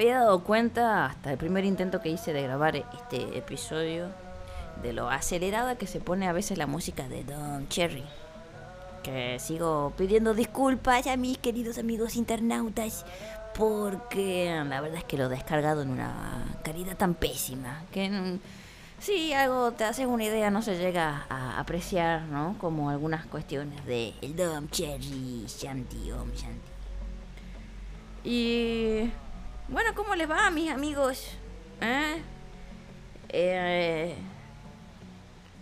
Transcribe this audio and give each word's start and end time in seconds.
había 0.00 0.20
dado 0.20 0.42
cuenta 0.44 1.04
hasta 1.04 1.30
el 1.30 1.36
primer 1.36 1.66
intento 1.66 2.00
que 2.00 2.08
hice 2.08 2.32
de 2.32 2.42
grabar 2.42 2.74
este 2.74 3.36
episodio 3.36 4.08
de 4.82 4.94
lo 4.94 5.10
acelerada 5.10 5.76
que 5.76 5.86
se 5.86 6.00
pone 6.00 6.26
a 6.26 6.32
veces 6.32 6.56
la 6.56 6.66
música 6.66 7.06
de 7.06 7.22
Don 7.22 7.68
Cherry. 7.68 8.04
Que 9.02 9.38
sigo 9.38 9.92
pidiendo 9.98 10.32
disculpas 10.32 11.06
a 11.06 11.18
mis 11.18 11.36
queridos 11.36 11.76
amigos 11.76 12.16
internautas 12.16 13.04
porque 13.54 14.46
la 14.66 14.80
verdad 14.80 14.98
es 14.98 15.04
que 15.04 15.18
lo 15.18 15.26
he 15.26 15.28
descargado 15.28 15.82
en 15.82 15.90
una 15.90 16.46
calidad 16.64 16.96
tan 16.96 17.12
pésima 17.12 17.82
que 17.92 18.38
si 19.00 19.34
algo 19.34 19.72
te 19.72 19.84
haces 19.84 20.06
una 20.06 20.24
idea 20.24 20.50
no 20.50 20.62
se 20.62 20.78
llega 20.78 21.26
a 21.28 21.60
apreciar, 21.60 22.22
¿no? 22.22 22.56
Como 22.58 22.88
algunas 22.88 23.26
cuestiones 23.26 23.84
de 23.84 24.14
el 24.22 24.34
Dom 24.34 24.66
Cherry 24.70 25.44
Shanti 25.46 26.08
Shanti. 26.08 26.70
Y 28.24 29.10
bueno, 29.70 29.90
¿cómo 29.94 30.14
les 30.14 30.28
va, 30.28 30.50
mis 30.50 30.70
amigos? 30.70 31.30
¿Eh? 31.80 32.22
Eh, 33.28 34.14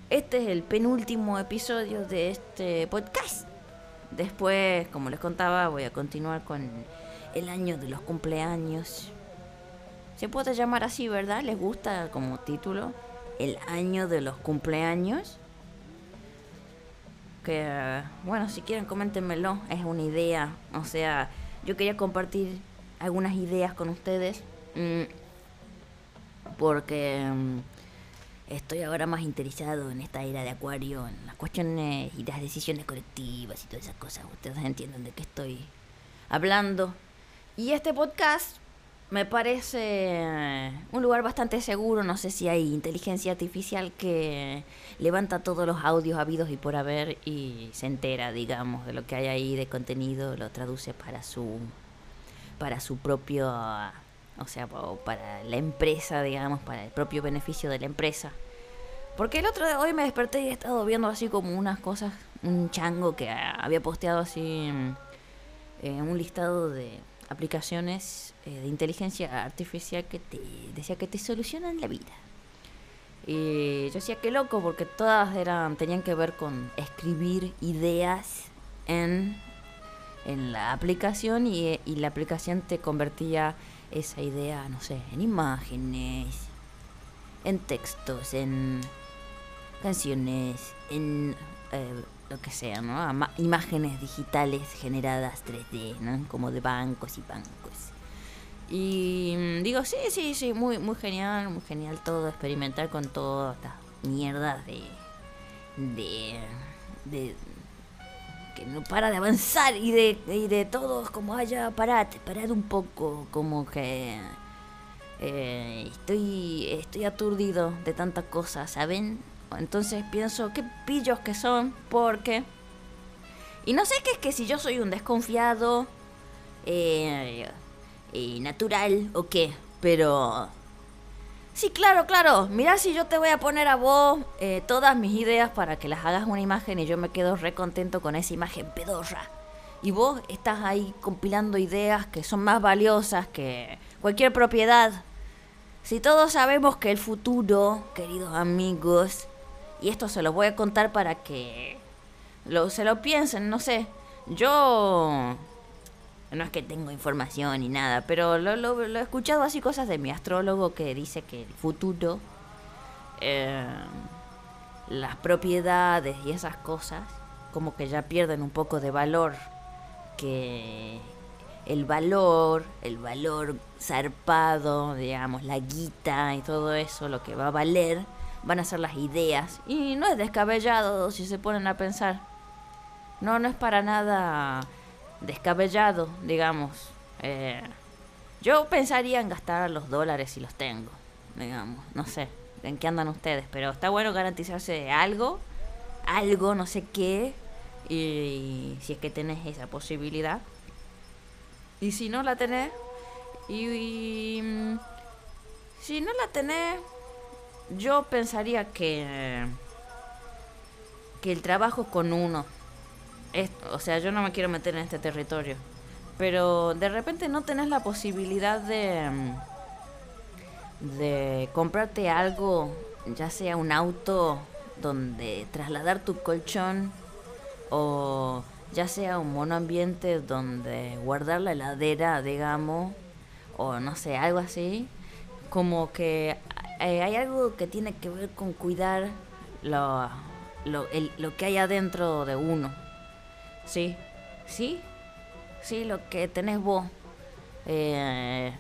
este 0.08 0.38
es 0.38 0.48
el 0.48 0.62
penúltimo 0.62 1.38
episodio 1.38 2.06
de 2.06 2.30
este 2.30 2.86
podcast. 2.86 3.46
Después, 4.10 4.88
como 4.88 5.10
les 5.10 5.20
contaba, 5.20 5.68
voy 5.68 5.84
a 5.84 5.92
continuar 5.92 6.44
con 6.44 6.70
el 7.34 7.48
año 7.50 7.76
de 7.76 7.88
los 7.88 8.00
cumpleaños. 8.00 9.12
Se 10.16 10.28
puede 10.30 10.54
llamar 10.54 10.84
así, 10.84 11.08
¿verdad? 11.08 11.42
¿Les 11.42 11.58
gusta 11.58 12.10
como 12.10 12.38
título? 12.38 12.94
El 13.38 13.58
año 13.68 14.08
de 14.08 14.22
los 14.22 14.36
cumpleaños. 14.36 15.38
Que, 17.44 18.02
bueno, 18.24 18.48
si 18.48 18.62
quieren, 18.62 18.86
coméntenmelo. 18.86 19.58
Es 19.68 19.84
una 19.84 20.02
idea. 20.02 20.56
O 20.72 20.84
sea, 20.84 21.28
yo 21.64 21.76
quería 21.76 21.96
compartir 21.98 22.60
algunas 22.98 23.34
ideas 23.34 23.74
con 23.74 23.88
ustedes. 23.88 24.42
Mm, 24.74 25.02
porque 26.58 27.24
mm, 27.32 27.58
estoy 28.48 28.82
ahora 28.82 29.06
más 29.06 29.20
interesado 29.22 29.90
en 29.90 30.00
esta 30.00 30.22
era 30.22 30.42
de 30.42 30.50
Acuario, 30.50 31.06
en 31.06 31.26
las 31.26 31.36
cuestiones 31.36 32.12
y 32.16 32.24
las 32.24 32.40
decisiones 32.40 32.84
colectivas 32.84 33.64
y 33.64 33.66
todas 33.66 33.84
esas 33.84 33.96
cosas. 33.96 34.24
Ustedes 34.32 34.58
entienden 34.58 35.04
de 35.04 35.10
qué 35.10 35.22
estoy 35.22 35.58
hablando. 36.28 36.94
Y 37.56 37.72
este 37.72 37.92
podcast 37.92 38.56
me 39.10 39.24
parece 39.24 40.70
un 40.92 41.02
lugar 41.02 41.22
bastante 41.22 41.60
seguro. 41.60 42.04
No 42.04 42.16
sé 42.16 42.30
si 42.30 42.48
hay 42.48 42.72
inteligencia 42.72 43.32
artificial 43.32 43.92
que 43.92 44.64
levanta 44.98 45.40
todos 45.40 45.66
los 45.66 45.84
audios 45.84 46.18
habidos 46.18 46.50
y 46.50 46.56
por 46.56 46.76
haber 46.76 47.18
y 47.24 47.70
se 47.72 47.86
entera, 47.86 48.32
digamos, 48.32 48.86
de 48.86 48.92
lo 48.92 49.06
que 49.06 49.16
hay 49.16 49.26
ahí 49.26 49.56
de 49.56 49.66
contenido, 49.66 50.36
lo 50.36 50.50
traduce 50.50 50.94
para 50.94 51.22
su 51.22 51.58
para 52.58 52.80
su 52.80 52.96
propio 52.98 53.48
o 54.40 54.46
sea, 54.46 54.68
para 54.68 55.42
la 55.44 55.56
empresa, 55.56 56.22
digamos, 56.22 56.60
para 56.60 56.84
el 56.84 56.90
propio 56.90 57.22
beneficio 57.22 57.70
de 57.70 57.78
la 57.80 57.86
empresa. 57.86 58.32
Porque 59.16 59.40
el 59.40 59.46
otro 59.46 59.66
de 59.66 59.74
hoy 59.74 59.92
me 59.92 60.04
desperté 60.04 60.40
y 60.42 60.48
he 60.48 60.52
estado 60.52 60.84
viendo 60.84 61.08
así 61.08 61.28
como 61.28 61.58
unas 61.58 61.80
cosas, 61.80 62.12
un 62.42 62.70
chango 62.70 63.16
que 63.16 63.28
había 63.28 63.80
posteado 63.80 64.20
así 64.20 64.72
eh, 65.82 65.90
un 65.90 66.16
listado 66.16 66.70
de 66.70 67.00
aplicaciones 67.28 68.34
eh, 68.46 68.60
de 68.60 68.68
inteligencia 68.68 69.44
artificial 69.44 70.04
que 70.04 70.18
te 70.18 70.40
decía 70.74 70.96
que 70.96 71.08
te 71.08 71.18
solucionan 71.18 71.80
la 71.80 71.88
vida. 71.88 72.12
Y 73.26 73.88
yo 73.88 73.94
decía 73.94 74.16
que 74.16 74.30
loco 74.30 74.62
porque 74.62 74.86
todas 74.86 75.36
eran 75.36 75.76
tenían 75.76 76.02
que 76.02 76.14
ver 76.14 76.34
con 76.34 76.70
escribir 76.76 77.52
ideas 77.60 78.44
en, 78.86 79.36
en 80.28 80.52
la 80.52 80.72
aplicación 80.72 81.46
y, 81.46 81.80
y 81.84 81.96
la 81.96 82.08
aplicación 82.08 82.60
te 82.60 82.78
convertía 82.78 83.56
esa 83.90 84.20
idea, 84.20 84.68
no 84.68 84.80
sé, 84.80 85.00
en 85.12 85.22
imágenes, 85.22 86.26
en 87.44 87.58
textos, 87.58 88.34
en 88.34 88.80
canciones, 89.82 90.74
en 90.90 91.34
eh, 91.72 92.04
lo 92.28 92.40
que 92.40 92.50
sea, 92.50 92.82
¿no? 92.82 93.26
imágenes 93.38 94.00
digitales 94.00 94.62
generadas 94.74 95.42
3D, 95.46 95.98
¿no? 96.00 96.28
Como 96.28 96.50
de 96.50 96.60
bancos 96.60 97.16
y 97.16 97.22
bancos. 97.22 97.48
Y 98.68 99.34
mm, 99.36 99.62
digo, 99.62 99.84
sí, 99.84 99.96
sí, 100.10 100.34
sí, 100.34 100.52
muy, 100.52 100.78
muy 100.78 100.94
genial, 100.96 101.48
muy 101.48 101.62
genial 101.62 101.98
todo, 102.04 102.28
experimentar 102.28 102.90
con 102.90 103.06
toda 103.06 103.54
esta 103.54 103.76
mierda 104.02 104.62
de, 104.66 104.82
de, 105.76 106.40
de, 107.06 107.34
que 108.58 108.66
no 108.66 108.82
para 108.82 109.10
de 109.10 109.16
avanzar 109.16 109.76
y 109.76 109.92
de, 109.92 110.18
y 110.26 110.48
de 110.48 110.64
todos 110.64 111.10
como 111.10 111.34
haya 111.34 111.70
parad, 111.70 112.08
parad 112.24 112.50
un 112.50 112.62
poco, 112.62 113.26
como 113.30 113.66
que 113.66 114.18
eh, 115.20 115.88
estoy, 115.88 116.66
estoy 116.70 117.04
aturdido 117.04 117.72
de 117.84 117.92
tantas 117.92 118.24
cosas, 118.24 118.70
¿saben? 118.70 119.20
Entonces 119.56 120.04
pienso, 120.10 120.50
qué 120.52 120.64
pillos 120.86 121.20
que 121.20 121.34
son, 121.34 121.74
porque... 121.88 122.44
Y 123.64 123.74
no 123.74 123.84
sé 123.84 123.94
qué 124.02 124.12
es 124.12 124.18
que 124.18 124.32
si 124.32 124.46
yo 124.46 124.58
soy 124.58 124.80
un 124.80 124.90
desconfiado 124.90 125.86
eh, 126.66 127.48
natural 128.40 129.10
o 129.14 129.28
qué, 129.28 129.52
pero... 129.80 130.48
Sí, 131.58 131.70
claro, 131.70 132.06
claro. 132.06 132.46
Mira 132.46 132.78
si 132.78 132.94
yo 132.94 133.06
te 133.06 133.18
voy 133.18 133.30
a 133.30 133.40
poner 133.40 133.66
a 133.66 133.74
vos 133.74 134.20
eh, 134.38 134.62
todas 134.68 134.94
mis 134.94 135.10
ideas 135.20 135.50
para 135.50 135.76
que 135.76 135.88
las 135.88 136.04
hagas 136.04 136.24
una 136.28 136.40
imagen 136.40 136.78
y 136.78 136.86
yo 136.86 136.96
me 136.96 137.08
quedo 137.08 137.34
re 137.34 137.52
contento 137.52 138.00
con 138.00 138.14
esa 138.14 138.32
imagen 138.32 138.70
pedorra. 138.76 139.28
Y 139.82 139.90
vos 139.90 140.20
estás 140.28 140.60
ahí 140.62 140.94
compilando 141.00 141.58
ideas 141.58 142.06
que 142.06 142.22
son 142.22 142.44
más 142.44 142.62
valiosas 142.62 143.26
que 143.26 143.76
cualquier 144.00 144.32
propiedad. 144.32 145.02
Si 145.82 145.98
todos 145.98 146.34
sabemos 146.34 146.76
que 146.76 146.92
el 146.92 146.96
futuro, 146.96 147.82
queridos 147.92 148.36
amigos, 148.36 149.26
y 149.80 149.88
esto 149.88 150.08
se 150.08 150.22
lo 150.22 150.32
voy 150.32 150.46
a 150.46 150.54
contar 150.54 150.92
para 150.92 151.16
que 151.16 151.76
lo, 152.44 152.70
se 152.70 152.84
lo 152.84 153.02
piensen, 153.02 153.50
no 153.50 153.58
sé. 153.58 153.88
Yo 154.28 155.36
no 156.30 156.44
es 156.44 156.50
que 156.50 156.62
tengo 156.62 156.90
información 156.90 157.60
ni 157.60 157.68
nada, 157.68 158.02
pero 158.02 158.38
lo, 158.38 158.56
lo, 158.56 158.82
he 158.82 159.00
escuchado 159.00 159.42
así 159.42 159.60
cosas 159.60 159.88
de 159.88 159.98
mi 159.98 160.10
astrólogo 160.10 160.74
que 160.74 160.94
dice 160.94 161.22
que 161.22 161.44
el 161.44 161.52
futuro, 161.54 162.18
eh, 163.20 163.66
las 164.88 165.16
propiedades 165.16 166.16
y 166.26 166.32
esas 166.32 166.56
cosas, 166.56 167.02
como 167.52 167.76
que 167.76 167.88
ya 167.88 168.02
pierden 168.02 168.42
un 168.42 168.50
poco 168.50 168.80
de 168.80 168.90
valor. 168.90 169.34
Que 170.18 171.00
el 171.64 171.84
valor, 171.84 172.64
el 172.82 172.98
valor 172.98 173.56
zarpado, 173.80 174.94
digamos, 174.94 175.44
la 175.44 175.58
guita 175.58 176.34
y 176.34 176.42
todo 176.42 176.74
eso, 176.74 177.08
lo 177.08 177.22
que 177.22 177.36
va 177.36 177.48
a 177.48 177.50
valer, 177.50 178.04
van 178.42 178.60
a 178.60 178.64
ser 178.64 178.80
las 178.80 178.96
ideas. 178.96 179.60
Y 179.66 179.96
no 179.96 180.06
es 180.08 180.18
descabellado 180.18 181.10
si 181.10 181.26
se 181.26 181.38
ponen 181.38 181.66
a 181.66 181.76
pensar. 181.76 182.20
No, 183.20 183.38
no 183.38 183.48
es 183.48 183.54
para 183.54 183.82
nada 183.82 184.60
descabellado, 185.20 186.08
digamos. 186.22 186.90
Eh, 187.22 187.62
yo 188.40 188.66
pensaría 188.66 189.20
en 189.20 189.28
gastar 189.28 189.70
los 189.70 189.90
dólares 189.90 190.30
si 190.30 190.40
los 190.40 190.54
tengo, 190.54 190.90
digamos. 191.36 191.84
No 191.94 192.06
sé 192.06 192.28
en 192.62 192.76
qué 192.76 192.88
andan 192.88 193.08
ustedes, 193.08 193.44
pero 193.50 193.70
está 193.70 193.88
bueno 193.88 194.12
garantizarse 194.12 194.90
algo, 194.90 195.38
algo, 196.06 196.54
no 196.54 196.66
sé 196.66 196.84
qué, 196.92 197.32
y 197.88 198.76
si 198.80 198.94
es 198.94 198.98
que 198.98 199.10
tenés 199.10 199.46
esa 199.46 199.66
posibilidad. 199.66 200.40
Y 201.80 201.92
si 201.92 202.08
no 202.08 202.22
la 202.22 202.36
tenés, 202.36 202.72
y 203.48 204.40
mm, 204.42 204.78
si 205.80 206.00
no 206.00 206.10
la 206.20 206.28
tenés, 206.32 206.80
yo 207.76 208.04
pensaría 208.04 208.64
que 208.72 209.46
que 211.20 211.32
el 211.32 211.42
trabajo 211.42 211.84
con 211.84 212.12
uno 212.12 212.44
o 213.72 213.78
sea 213.78 213.98
yo 213.98 214.12
no 214.12 214.22
me 214.22 214.32
quiero 214.32 214.48
meter 214.48 214.74
en 214.74 214.82
este 214.82 214.98
territorio 214.98 215.56
pero 216.16 216.74
de 216.74 216.88
repente 216.88 217.28
no 217.28 217.42
tenés 217.42 217.68
la 217.68 217.80
posibilidad 217.80 218.60
de 218.60 219.10
de 220.80 221.48
comprarte 221.52 222.08
algo 222.08 222.74
ya 223.06 223.30
sea 223.30 223.56
un 223.56 223.72
auto 223.72 224.38
donde 224.80 225.46
trasladar 225.50 225.98
tu 226.00 226.18
colchón 226.22 226.92
o 227.70 228.42
ya 228.72 228.88
sea 228.88 229.18
un 229.18 229.32
monoambiente 229.32 230.20
donde 230.20 230.98
guardar 231.04 231.40
la 231.40 231.52
heladera 231.52 232.22
digamos 232.22 232.92
o 233.56 233.80
no 233.80 233.96
sé 233.96 234.16
algo 234.16 234.38
así 234.38 234.88
como 235.50 235.92
que 235.92 236.36
eh, 236.80 237.02
hay 237.02 237.16
algo 237.16 237.56
que 237.56 237.66
tiene 237.66 237.92
que 237.92 238.08
ver 238.08 238.30
con 238.30 238.52
cuidar 238.52 239.08
lo, 239.62 240.08
lo, 240.64 240.86
lo 241.16 241.36
que 241.36 241.46
hay 241.46 241.56
adentro 241.56 242.24
de 242.24 242.36
uno. 242.36 242.72
Sí, 243.68 243.94
sí, 244.46 244.80
sí, 245.60 245.84
lo 245.84 246.08
que 246.08 246.26
tenés 246.26 246.58
vos. 246.58 246.86
Eh, 247.66 248.50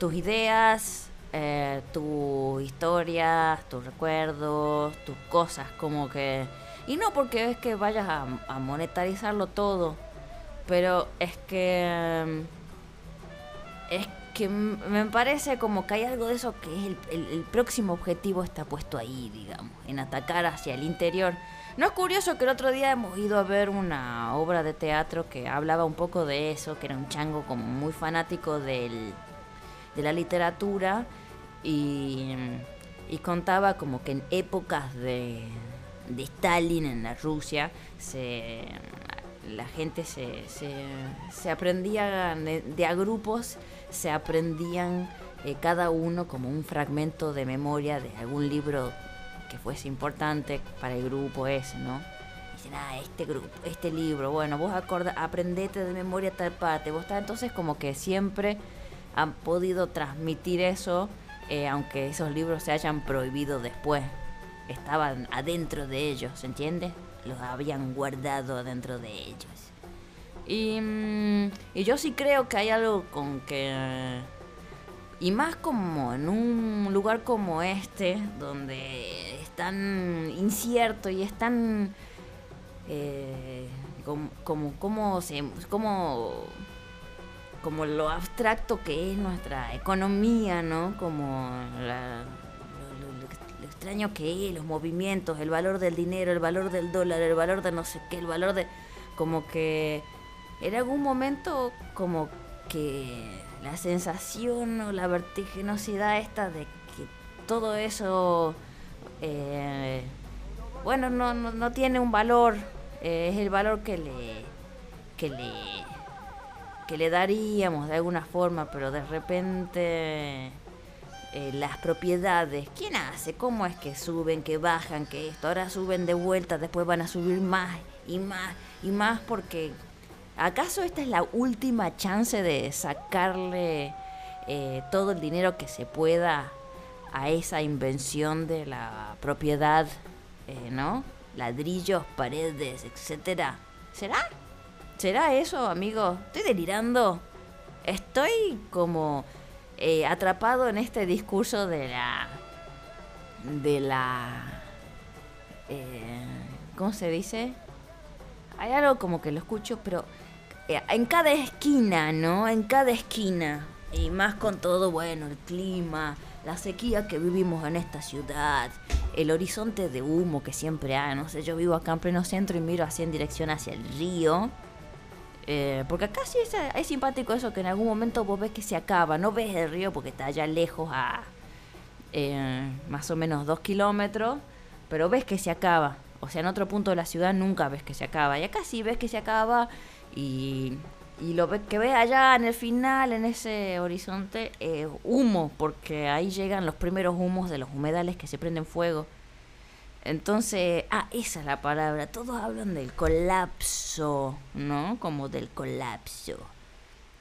tus 0.00 0.12
ideas, 0.12 1.08
eh, 1.32 1.82
tu 1.92 2.58
historia, 2.58 3.60
tus 3.70 3.84
recuerdos, 3.84 4.92
tus 5.04 5.16
cosas, 5.30 5.70
como 5.78 6.08
que... 6.10 6.46
Y 6.88 6.96
no 6.96 7.12
porque 7.12 7.50
es 7.50 7.56
que 7.58 7.76
vayas 7.76 8.08
a, 8.08 8.58
monetarizarlo 8.58 9.46
todo, 9.46 9.94
pero 10.66 11.06
es 11.20 11.36
que... 11.46 12.44
Es 13.88 14.08
que 14.34 14.48
me 14.48 15.04
parece 15.06 15.58
como 15.58 15.86
que 15.86 15.94
hay 15.94 16.04
algo 16.04 16.26
de 16.26 16.34
eso 16.34 16.54
que 16.60 16.68
es 16.76 16.96
el, 17.12 17.26
el, 17.32 17.42
próximo 17.44 17.92
objetivo 17.92 18.42
está 18.42 18.64
puesto 18.64 18.98
ahí, 18.98 19.30
digamos, 19.32 19.72
en 19.86 20.00
atacar 20.00 20.44
hacia 20.44 20.74
el 20.74 20.82
interior. 20.82 21.34
No 21.76 21.84
es 21.84 21.92
curioso 21.92 22.38
que 22.38 22.44
el 22.44 22.50
otro 22.50 22.72
día 22.72 22.90
hemos 22.90 23.18
ido 23.18 23.38
a 23.38 23.42
ver 23.42 23.68
una 23.68 24.34
obra 24.34 24.62
de 24.62 24.72
teatro 24.72 25.28
que 25.28 25.46
hablaba 25.46 25.84
un 25.84 25.92
poco 25.92 26.24
de 26.24 26.50
eso, 26.50 26.78
que 26.78 26.86
era 26.86 26.96
un 26.96 27.06
chango 27.10 27.42
como 27.42 27.64
muy 27.64 27.92
fanático 27.92 28.58
del, 28.58 29.12
de 29.94 30.02
la 30.02 30.14
literatura 30.14 31.04
y, 31.62 32.34
contaba 33.22 33.76
como 33.76 34.02
que 34.02 34.12
en 34.12 34.22
épocas 34.30 34.94
de, 34.94 35.42
de 36.08 36.22
Stalin 36.22 36.86
en 36.86 37.02
la 37.02 37.14
Rusia 37.14 37.70
se, 37.98 38.64
la 39.50 39.66
gente 39.66 40.04
se, 40.04 40.44
se, 40.48 41.50
aprendía 41.50 42.34
de, 42.36 42.86
a 42.86 42.94
grupos, 42.94 43.58
se 43.90 44.10
aprendían 44.10 45.10
eh, 45.44 45.56
cada 45.60 45.90
uno 45.90 46.26
como 46.26 46.48
un 46.48 46.64
fragmento 46.64 47.34
de 47.34 47.44
memoria 47.44 48.00
de 48.00 48.16
algún 48.16 48.48
libro 48.48 48.92
que 49.48 49.58
fuese 49.58 49.88
importante 49.88 50.60
para 50.80 50.94
el 50.94 51.04
grupo 51.04 51.46
ese, 51.46 51.78
¿no? 51.78 52.00
Dicen, 52.54 52.72
ah, 52.74 52.98
este 52.98 53.24
grupo, 53.24 53.48
este 53.64 53.90
libro, 53.90 54.30
bueno, 54.30 54.58
vos 54.58 54.72
acorda, 54.72 55.12
aprendete 55.16 55.84
de 55.84 55.92
memoria 55.92 56.30
tal 56.30 56.52
parte, 56.52 56.90
vos 56.90 57.02
está 57.02 57.18
entonces 57.18 57.52
como 57.52 57.78
que 57.78 57.94
siempre 57.94 58.58
han 59.14 59.32
podido 59.32 59.88
transmitir 59.88 60.60
eso, 60.60 61.08
eh, 61.48 61.66
aunque 61.68 62.08
esos 62.08 62.30
libros 62.30 62.62
se 62.62 62.72
hayan 62.72 63.04
prohibido 63.04 63.60
después. 63.60 64.04
Estaban 64.68 65.28
adentro 65.32 65.86
de 65.86 66.10
ellos, 66.10 66.38
¿se 66.38 66.46
entiende? 66.46 66.92
Los 67.24 67.40
habían 67.40 67.94
guardado 67.94 68.58
adentro 68.58 68.98
de 68.98 69.12
ellos. 69.12 69.72
Y, 70.46 70.80
mm, 70.80 71.50
y 71.74 71.84
yo 71.84 71.96
sí 71.96 72.12
creo 72.12 72.48
que 72.48 72.56
hay 72.56 72.70
algo 72.70 73.04
con 73.10 73.40
que... 73.40 74.20
Y 75.18 75.30
más 75.30 75.56
como 75.56 76.12
en 76.12 76.28
un 76.28 76.90
lugar 76.92 77.24
como 77.24 77.62
este, 77.62 78.18
donde 78.38 79.35
tan 79.56 80.30
incierto 80.38 81.08
y 81.10 81.22
es 81.22 81.32
tan... 81.32 81.94
Eh, 82.88 83.68
como, 84.04 84.30
como, 84.44 85.20
como, 85.68 86.44
como 87.62 87.84
lo 87.84 88.08
abstracto 88.08 88.80
que 88.84 89.12
es 89.12 89.18
nuestra 89.18 89.74
economía, 89.74 90.62
¿no? 90.62 90.96
Como 90.98 91.50
lo, 91.80 93.66
extraño 93.66 94.14
que 94.14 94.48
es, 94.48 94.54
los 94.54 94.64
movimientos, 94.64 95.40
el 95.40 95.50
valor 95.50 95.80
del 95.80 95.96
dinero, 95.96 96.30
el 96.30 96.38
valor 96.38 96.70
del 96.70 96.92
dólar, 96.92 97.20
el 97.20 97.34
valor 97.34 97.62
de 97.62 97.72
no 97.72 97.84
sé 97.84 98.00
qué, 98.08 98.18
el 98.18 98.26
valor 98.26 98.52
de... 98.52 98.66
Como 99.16 99.46
que 99.48 100.02
en 100.60 100.74
algún 100.74 101.02
momento 101.02 101.72
como 101.94 102.28
que 102.68 103.40
la 103.62 103.76
sensación 103.76 104.80
o 104.80 104.92
la 104.92 105.06
vertiginosidad 105.06 106.18
esta 106.18 106.50
de 106.50 106.64
que 106.64 107.06
todo 107.46 107.74
eso, 107.74 108.54
eh, 109.20 110.02
bueno, 110.84 111.10
no, 111.10 111.34
no, 111.34 111.72
tiene 111.72 111.98
un 111.98 112.10
valor, 112.10 112.56
eh, 113.02 113.30
es 113.32 113.38
el 113.38 113.50
valor 113.50 113.80
que 113.80 113.98
le, 113.98 114.44
que 115.16 115.30
le 115.30 115.50
que 116.86 116.96
le 116.96 117.10
daríamos 117.10 117.88
de 117.88 117.96
alguna 117.96 118.24
forma, 118.24 118.70
pero 118.70 118.92
de 118.92 119.04
repente 119.04 120.52
eh, 121.32 121.50
las 121.54 121.78
propiedades, 121.78 122.68
¿quién 122.76 122.94
hace? 122.94 123.34
¿Cómo 123.34 123.66
es 123.66 123.74
que 123.74 123.96
suben, 123.96 124.44
que 124.44 124.56
bajan, 124.56 125.04
que 125.04 125.28
esto? 125.28 125.48
Ahora 125.48 125.68
suben 125.68 126.06
de 126.06 126.14
vuelta, 126.14 126.58
después 126.58 126.86
van 126.86 127.00
a 127.00 127.08
subir 127.08 127.40
más 127.40 127.76
y 128.06 128.20
más 128.20 128.54
y 128.84 128.90
más 128.90 129.18
porque 129.18 129.72
¿acaso 130.36 130.84
esta 130.84 131.02
es 131.02 131.08
la 131.08 131.24
última 131.32 131.96
chance 131.96 132.40
de 132.40 132.70
sacarle 132.70 133.92
todo 134.92 135.10
el 135.10 135.18
dinero 135.18 135.56
que 135.56 135.66
se 135.66 135.86
pueda 135.86 136.52
a 137.16 137.30
esa 137.30 137.62
invención 137.62 138.46
de 138.46 138.66
la 138.66 139.16
propiedad, 139.20 139.86
eh, 140.48 140.68
¿no? 140.70 141.02
Ladrillos, 141.34 142.04
paredes, 142.14 142.84
etcétera. 142.84 143.58
¿Será? 143.94 144.28
¿Será 144.98 145.32
eso, 145.32 145.66
amigo? 145.66 146.18
¿Estoy 146.26 146.42
delirando? 146.42 147.18
Estoy 147.84 148.60
como 148.68 149.24
eh, 149.78 150.04
atrapado 150.04 150.68
en 150.68 150.76
este 150.76 151.06
discurso 151.06 151.66
de 151.66 151.88
la... 151.88 152.28
de 153.44 153.80
la... 153.80 154.62
Eh, 155.70 156.26
¿Cómo 156.76 156.92
se 156.92 157.08
dice? 157.08 157.54
Hay 158.58 158.72
algo 158.72 158.98
como 158.98 159.22
que 159.22 159.32
lo 159.32 159.38
escucho, 159.38 159.78
pero 159.82 160.04
eh, 160.68 160.82
en 160.90 161.06
cada 161.06 161.32
esquina, 161.32 162.12
¿no? 162.12 162.46
En 162.46 162.64
cada 162.64 162.90
esquina. 162.90 163.66
Y 163.90 164.10
más 164.10 164.34
con 164.34 164.58
todo, 164.58 164.90
bueno, 164.90 165.28
el 165.28 165.38
clima, 165.38 166.14
la 166.46 166.56
sequía 166.56 167.08
que 167.08 167.18
vivimos 167.18 167.66
en 167.66 167.76
esta 167.76 168.00
ciudad, 168.00 168.70
el 169.14 169.30
horizonte 169.30 169.90
de 169.90 170.00
humo 170.00 170.42
que 170.42 170.54
siempre 170.54 170.96
hay, 170.96 171.14
no 171.14 171.28
sé, 171.28 171.42
yo 171.42 171.56
vivo 171.56 171.74
acá 171.74 171.92
en 171.92 171.98
pleno 171.98 172.24
centro 172.24 172.56
y 172.56 172.60
miro 172.60 172.84
así 172.84 173.02
en 173.02 173.12
dirección 173.12 173.50
hacia 173.50 173.74
el 173.74 173.84
río 173.98 174.50
eh, 175.46 175.84
porque 175.88 176.06
acá 176.06 176.22
sí 176.24 176.38
es, 176.74 176.86
simpático 176.86 177.32
eso 177.32 177.52
que 177.52 177.60
en 177.60 177.66
algún 177.66 177.86
momento 177.86 178.24
vos 178.24 178.38
ves 178.40 178.50
que 178.50 178.62
se 178.62 178.74
acaba. 178.76 179.16
No 179.16 179.32
ves 179.32 179.54
el 179.54 179.70
río 179.70 179.92
porque 179.92 180.08
está 180.08 180.26
allá 180.26 180.46
lejos 180.46 180.90
a 180.92 181.22
eh, 182.12 182.68
más 182.88 183.10
o 183.10 183.16
menos 183.16 183.46
dos 183.46 183.60
kilómetros, 183.60 184.38
pero 184.88 185.08
ves 185.08 185.24
que 185.24 185.38
se 185.38 185.50
acaba. 185.50 185.98
O 186.20 186.28
sea, 186.28 186.40
en 186.40 186.46
otro 186.46 186.66
punto 186.66 186.90
de 186.90 186.96
la 186.96 187.04
ciudad 187.06 187.32
nunca 187.32 187.68
ves 187.68 187.82
que 187.82 187.94
se 187.94 188.04
acaba. 188.04 188.38
Y 188.38 188.44
acá 188.44 188.60
sí 188.64 188.82
ves 188.82 188.96
que 188.96 189.06
se 189.08 189.18
acaba 189.18 189.68
y, 190.14 190.78
y 191.20 191.32
lo 191.32 191.48
que 191.66 191.78
ves 191.78 191.94
allá 191.94 192.36
en 192.36 192.44
el 192.44 192.52
final, 192.52 193.12
en 193.12 193.24
ese 193.24 193.80
horizonte, 193.80 194.52
es 194.60 194.86
humo, 195.02 195.50
porque 195.56 196.08
ahí 196.08 196.30
llegan 196.30 196.66
los 196.66 196.74
primeros 196.74 197.14
humos 197.14 197.48
de 197.48 197.58
los 197.58 197.70
humedales 197.70 198.16
que 198.16 198.26
se 198.26 198.36
prenden 198.36 198.66
fuego. 198.66 199.06
Entonces, 200.04 200.84
ah, 200.90 201.08
esa 201.10 201.40
es 201.40 201.46
la 201.46 201.62
palabra. 201.62 202.06
Todos 202.06 202.40
hablan 202.40 202.74
del 202.74 202.92
colapso, 202.92 204.36
¿no? 204.54 204.98
Como 205.00 205.28
del 205.28 205.48
colapso. 205.48 206.38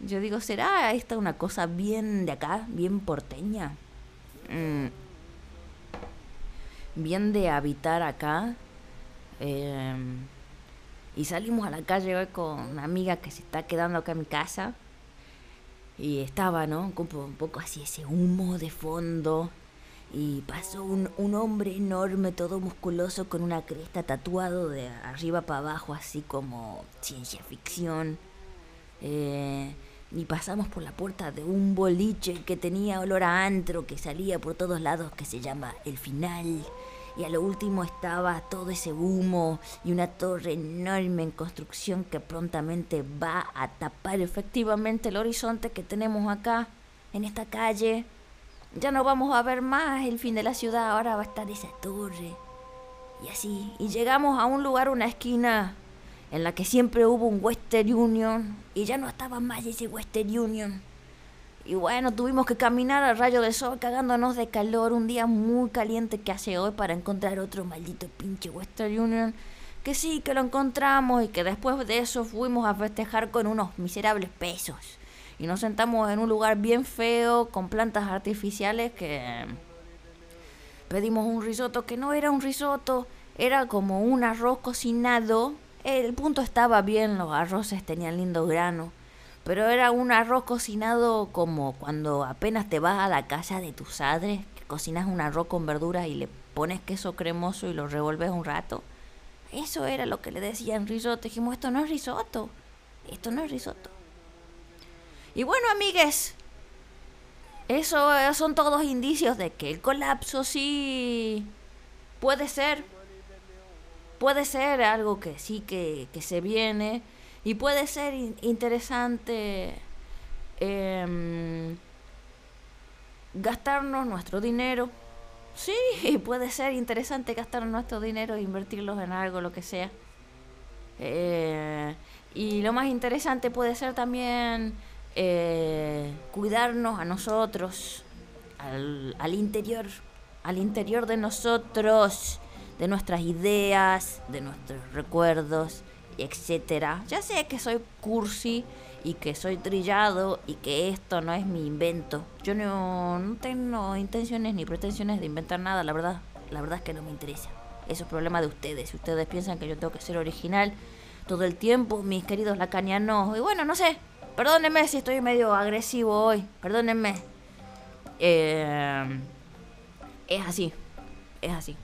Yo 0.02 0.20
digo, 0.20 0.40
¿será 0.42 0.92
esta 0.94 1.18
una 1.18 1.34
cosa 1.34 1.66
bien 1.66 2.26
de 2.26 2.34
acá, 2.34 2.66
bien 2.68 3.00
porteña? 3.00 3.72
Mm. 4.50 4.88
Bien 6.96 7.34
de 7.34 7.50
habitar 7.50 8.04
acá. 8.04 8.56
Em, 9.40 10.28
y 11.16 11.26
salimos 11.26 11.66
a 11.68 11.70
la 11.70 11.82
calle 11.82 12.16
hoy 12.16 12.28
con 12.28 12.60
una 12.60 12.84
amiga 12.84 13.18
que 13.18 13.32
se 13.32 13.42
está 13.42 13.64
quedando 13.64 14.00
acá 14.00 14.14
en 14.14 14.20
mi 14.20 14.26
casa. 14.26 14.74
Y 15.98 16.20
estaba, 16.20 16.68
¿no? 16.68 16.92
un 16.96 17.36
poco 17.38 17.60
así 17.60 17.82
ese 17.82 18.06
humo 18.06 18.58
de 18.58 18.70
fondo 18.70 19.50
y 20.14 20.42
pasó 20.42 20.84
un, 20.84 21.10
un, 21.18 21.36
hombre 21.36 21.76
enorme, 21.76 22.32
todo 22.32 22.60
musculoso, 22.60 23.28
con 23.28 23.42
una 23.42 23.64
cresta 23.64 24.04
tatuado 24.04 24.70
de 24.70 24.88
arriba 24.88 25.42
para 25.42 25.60
abajo, 25.60 25.94
así 25.94 26.22
como 26.22 26.86
ciencia 27.02 27.42
ficción. 27.44 28.18
Eh, 29.02 29.74
y 30.12 30.26
pasamos 30.26 30.68
por 30.68 30.84
la 30.84 30.92
puerta 30.92 31.32
de 31.32 31.44
un 31.44 31.76
boliche 31.76 32.44
que 32.46 32.56
tenía 32.56 33.02
olor 33.02 33.24
a 33.24 33.46
antro, 33.46 33.86
que 33.86 33.98
salía 33.98 34.40
por 34.40 34.56
todos 34.56 34.80
lados, 34.80 35.12
que 35.14 35.26
se 35.26 35.42
llama 35.42 35.74
El 35.84 35.98
Final. 35.98 36.64
Y 37.18 37.24
a 37.24 37.30
lo 37.30 37.42
último 37.42 37.84
estaba 37.84 38.42
todo 38.42 38.72
ese 38.72 38.92
humo 38.92 39.60
y 39.84 39.92
una 39.92 40.08
torre 40.08 40.54
enorme 40.54 41.24
en 41.24 41.32
construcción 41.32 42.04
que 42.04 42.20
prontamente 42.20 43.04
va 43.04 43.48
a 43.56 43.70
tapar 43.70 44.20
efectivamente 44.20 45.10
el 45.10 45.18
horizonte 45.18 45.72
que 45.72 45.84
tenemos 45.84 46.32
acá, 46.32 46.68
en 47.14 47.24
esta 47.24 47.46
calle 47.46 48.06
ya 48.76 48.92
no 48.92 49.04
vamos 49.04 49.34
a 49.34 49.42
ver 49.42 49.62
más 49.62 50.06
el 50.06 50.20
fin 50.20 50.36
de 50.36 50.44
la 50.44 50.54
ciudad, 50.54 50.92
ahora 50.92 51.16
va 51.16 51.22
a 51.22 51.26
estar 51.26 51.50
esa 51.50 51.70
torre. 51.82 52.36
Y 53.24 53.30
así, 53.30 53.72
y 53.80 53.88
llegamos 53.88 54.40
a 54.40 54.46
un 54.46 54.64
lugar, 54.64 54.90
una 54.90 55.06
esquina, 55.06 55.76
en 56.32 56.44
la 56.44 56.54
que 56.54 56.66
siempre 56.66 57.06
hubo 57.06 57.26
un 57.26 57.40
Western 57.42 57.94
Union, 57.94 58.58
y 58.74 58.84
ya 58.84 58.98
no 58.98 59.08
estaba 59.08 59.40
más 59.40 59.66
ese 59.66 59.88
Western 59.88 60.38
Union. 60.38 60.82
Y 61.66 61.74
bueno, 61.76 62.12
tuvimos 62.12 62.46
que 62.46 62.56
caminar 62.56 63.04
al 63.04 63.18
rayo 63.18 63.42
del 63.42 63.54
sol 63.54 63.80
cagándonos 63.80 64.36
de 64.36 64.48
calor, 64.48 64.94
un 64.94 65.08
día 65.08 65.26
muy 65.26 65.72
caliente 65.72 66.22
que 66.22 66.32
hace 66.32 66.60
hoy 66.60 66.72
para 66.72 66.94
encontrar 66.94 67.40
otro 67.40 67.66
maldito 67.66 68.08
pinche 68.18 68.50
Western 68.50 69.00
Union. 69.00 69.34
Que 69.84 69.96
sí, 69.96 70.22
que 70.22 70.34
lo 70.34 70.42
encontramos 70.42 71.24
y 71.24 71.28
que 71.28 71.44
después 71.44 71.86
de 71.88 71.98
eso 71.98 72.24
fuimos 72.24 72.68
a 72.68 72.76
festejar 72.76 73.32
con 73.32 73.48
unos 73.48 73.78
miserables 73.78 74.30
pesos 74.30 75.00
y 75.38 75.48
nos 75.48 75.60
sentamos 75.60 76.10
en 76.10 76.20
un 76.20 76.30
lugar 76.30 76.58
bien 76.58 76.86
feo 76.86 77.50
con 77.50 77.70
plantas 77.70 78.06
artificiales 78.06 78.92
que 78.94 79.46
pedimos 80.88 81.26
un 81.26 81.44
risotto 81.44 81.86
que 81.86 81.98
no 81.98 82.14
era 82.14 82.32
un 82.32 82.42
risotto, 82.42 83.08
era 83.38 83.68
como 83.68 84.02
un 84.02 84.24
arroz 84.24 84.60
cocinado. 84.60 85.54
El 85.84 86.14
punto 86.14 86.42
estaba 86.42 86.82
bien, 86.82 87.18
los 87.18 87.32
arroces 87.34 87.84
tenían 87.84 88.18
lindo 88.18 88.48
grano, 88.48 88.92
Pero 89.46 89.70
era 89.70 89.92
un 89.92 90.12
arroz 90.12 90.44
cocinado 90.44 91.30
como 91.32 91.74
cuando 91.74 92.24
apenas 92.24 92.68
te 92.68 92.80
vas 92.80 93.00
a 93.00 93.08
la 93.08 93.28
casa 93.28 93.62
de 93.62 93.72
tus 93.72 93.98
padres, 93.98 94.40
que 94.56 94.64
cocinas 94.64 95.06
un 95.06 95.22
arroz 95.22 95.46
con 95.46 95.68
verduras 95.68 96.08
y 96.08 96.16
le 96.16 96.28
pones 96.56 96.82
queso 96.82 97.16
cremoso 97.16 97.68
y 97.68 97.74
lo 97.74 97.88
revuelves 97.88 98.32
un 98.32 98.44
rato. 98.44 98.82
Eso 99.54 99.86
era 99.86 100.08
lo 100.08 100.20
que 100.20 100.32
le 100.32 100.42
decían 100.42 100.88
risotto. 100.88 101.22
Dijimos, 101.26 101.54
esto 101.54 101.70
no 101.70 101.84
es 101.84 101.92
risotto. 101.92 102.50
Esto 103.08 103.30
no 103.30 103.44
es 103.44 103.52
risotto. 103.52 103.92
Y 105.36 105.44
bueno, 105.44 105.68
amigues, 105.72 106.34
eso 107.68 108.10
son 108.34 108.56
todos 108.56 108.84
indicios 108.84 109.38
de 109.38 109.52
que 109.52 109.70
el 109.70 109.80
colapso 109.80 110.44
sí 110.44 111.46
puede 112.20 112.48
ser. 112.48 112.84
Puede 114.18 114.44
ser 114.44 114.82
algo 114.82 115.20
que 115.20 115.38
sí 115.38 115.60
que, 115.60 116.08
que 116.12 116.24
se 116.24 116.42
viene 116.42 117.04
y 117.46 117.54
puede 117.54 117.86
ser 117.86 118.16
interesante 118.42 119.76
em, 120.60 121.78
gastarnos 123.36 124.08
nuestro 124.08 124.42
dinero. 124.42 124.90
Sí, 125.54 126.18
puede 126.26 126.50
ser 126.50 126.74
interesante 126.74 127.36
gastar 127.36 127.66
nuestro 127.68 128.00
dinero 128.00 128.34
e 128.34 128.42
invertirlos 128.42 129.00
en 129.00 129.12
algo, 129.12 129.42
lo 129.42 129.54
que 129.54 129.62
sea. 129.62 129.92
Eh, 130.98 131.96
y 132.34 132.64
lo 132.64 132.74
más 132.74 132.88
interesante 132.88 133.52
puede 133.52 133.76
ser 133.76 133.94
también 133.94 134.74
eh, 135.16 136.12
cuidarnos 136.32 137.00
a 137.00 137.06
nosotros, 137.06 138.04
al 138.58 139.34
interior, 139.36 139.86
al 140.42 140.58
interior 140.58 141.06
de 141.06 141.18
nosotros, 141.18 142.40
de 142.80 142.88
nuestras 142.88 143.22
ideas, 143.22 144.24
de 144.30 144.42
nuestros 144.42 144.80
recuerdos 144.94 145.84
etcétera. 146.18 147.04
Ya 147.08 147.22
sé 147.22 147.46
que 147.48 147.60
soy 147.60 147.80
cursi 148.02 148.64
y 149.04 149.14
que 149.14 149.36
soy 149.36 149.58
trillado 149.58 150.40
y 150.48 150.56
que 150.56 150.90
esto 150.90 151.22
no 151.22 151.34
es 151.34 151.46
mi 151.46 151.66
invento. 151.66 152.24
Yo 152.44 152.56
no, 152.56 153.38
tengo 153.42 153.96
intenciones 153.96 154.56
ni 154.56 154.66
pretensiones 154.66 155.20
de 155.20 155.28
inventar 155.28 155.60
nada, 155.60 155.84
la 155.84 155.94
verdad. 155.94 156.22
La 156.50 156.62
verdad 156.62 156.80
es 156.80 156.84
que 156.84 156.94
no 156.94 157.02
me 157.02 157.12
interesa. 157.12 157.50
Eso 157.88 158.04
es 158.04 158.10
problema 158.10 158.42
de 158.42 158.48
ustedes. 158.48 158.90
Si 158.90 158.98
ustedes 158.98 159.28
piensan 159.28 159.60
que 159.60 159.68
yo 159.68 159.78
tengo 159.78 159.94
que 159.94 160.02
ser 160.02 160.18
original 160.18 160.74
todo 161.28 161.44
el 161.44 161.56
tiempo, 161.56 162.02
mis 162.04 162.24
queridos 162.24 162.58
lacanianos. 162.58 163.38
Y 163.38 163.40
bueno, 163.40 163.64
no 163.66 163.76
sé. 163.76 163.98
Perdónenme 164.36 164.88
si 164.88 164.98
estoy 164.98 165.22
medio 165.22 165.54
agresivo 165.54 166.24
hoy. 166.24 166.46
Perdónenme. 166.62 167.16
Eh, 168.20 169.20
es 170.28 170.48
así. 170.48 170.74
Es 171.42 171.52
así. 171.52 171.78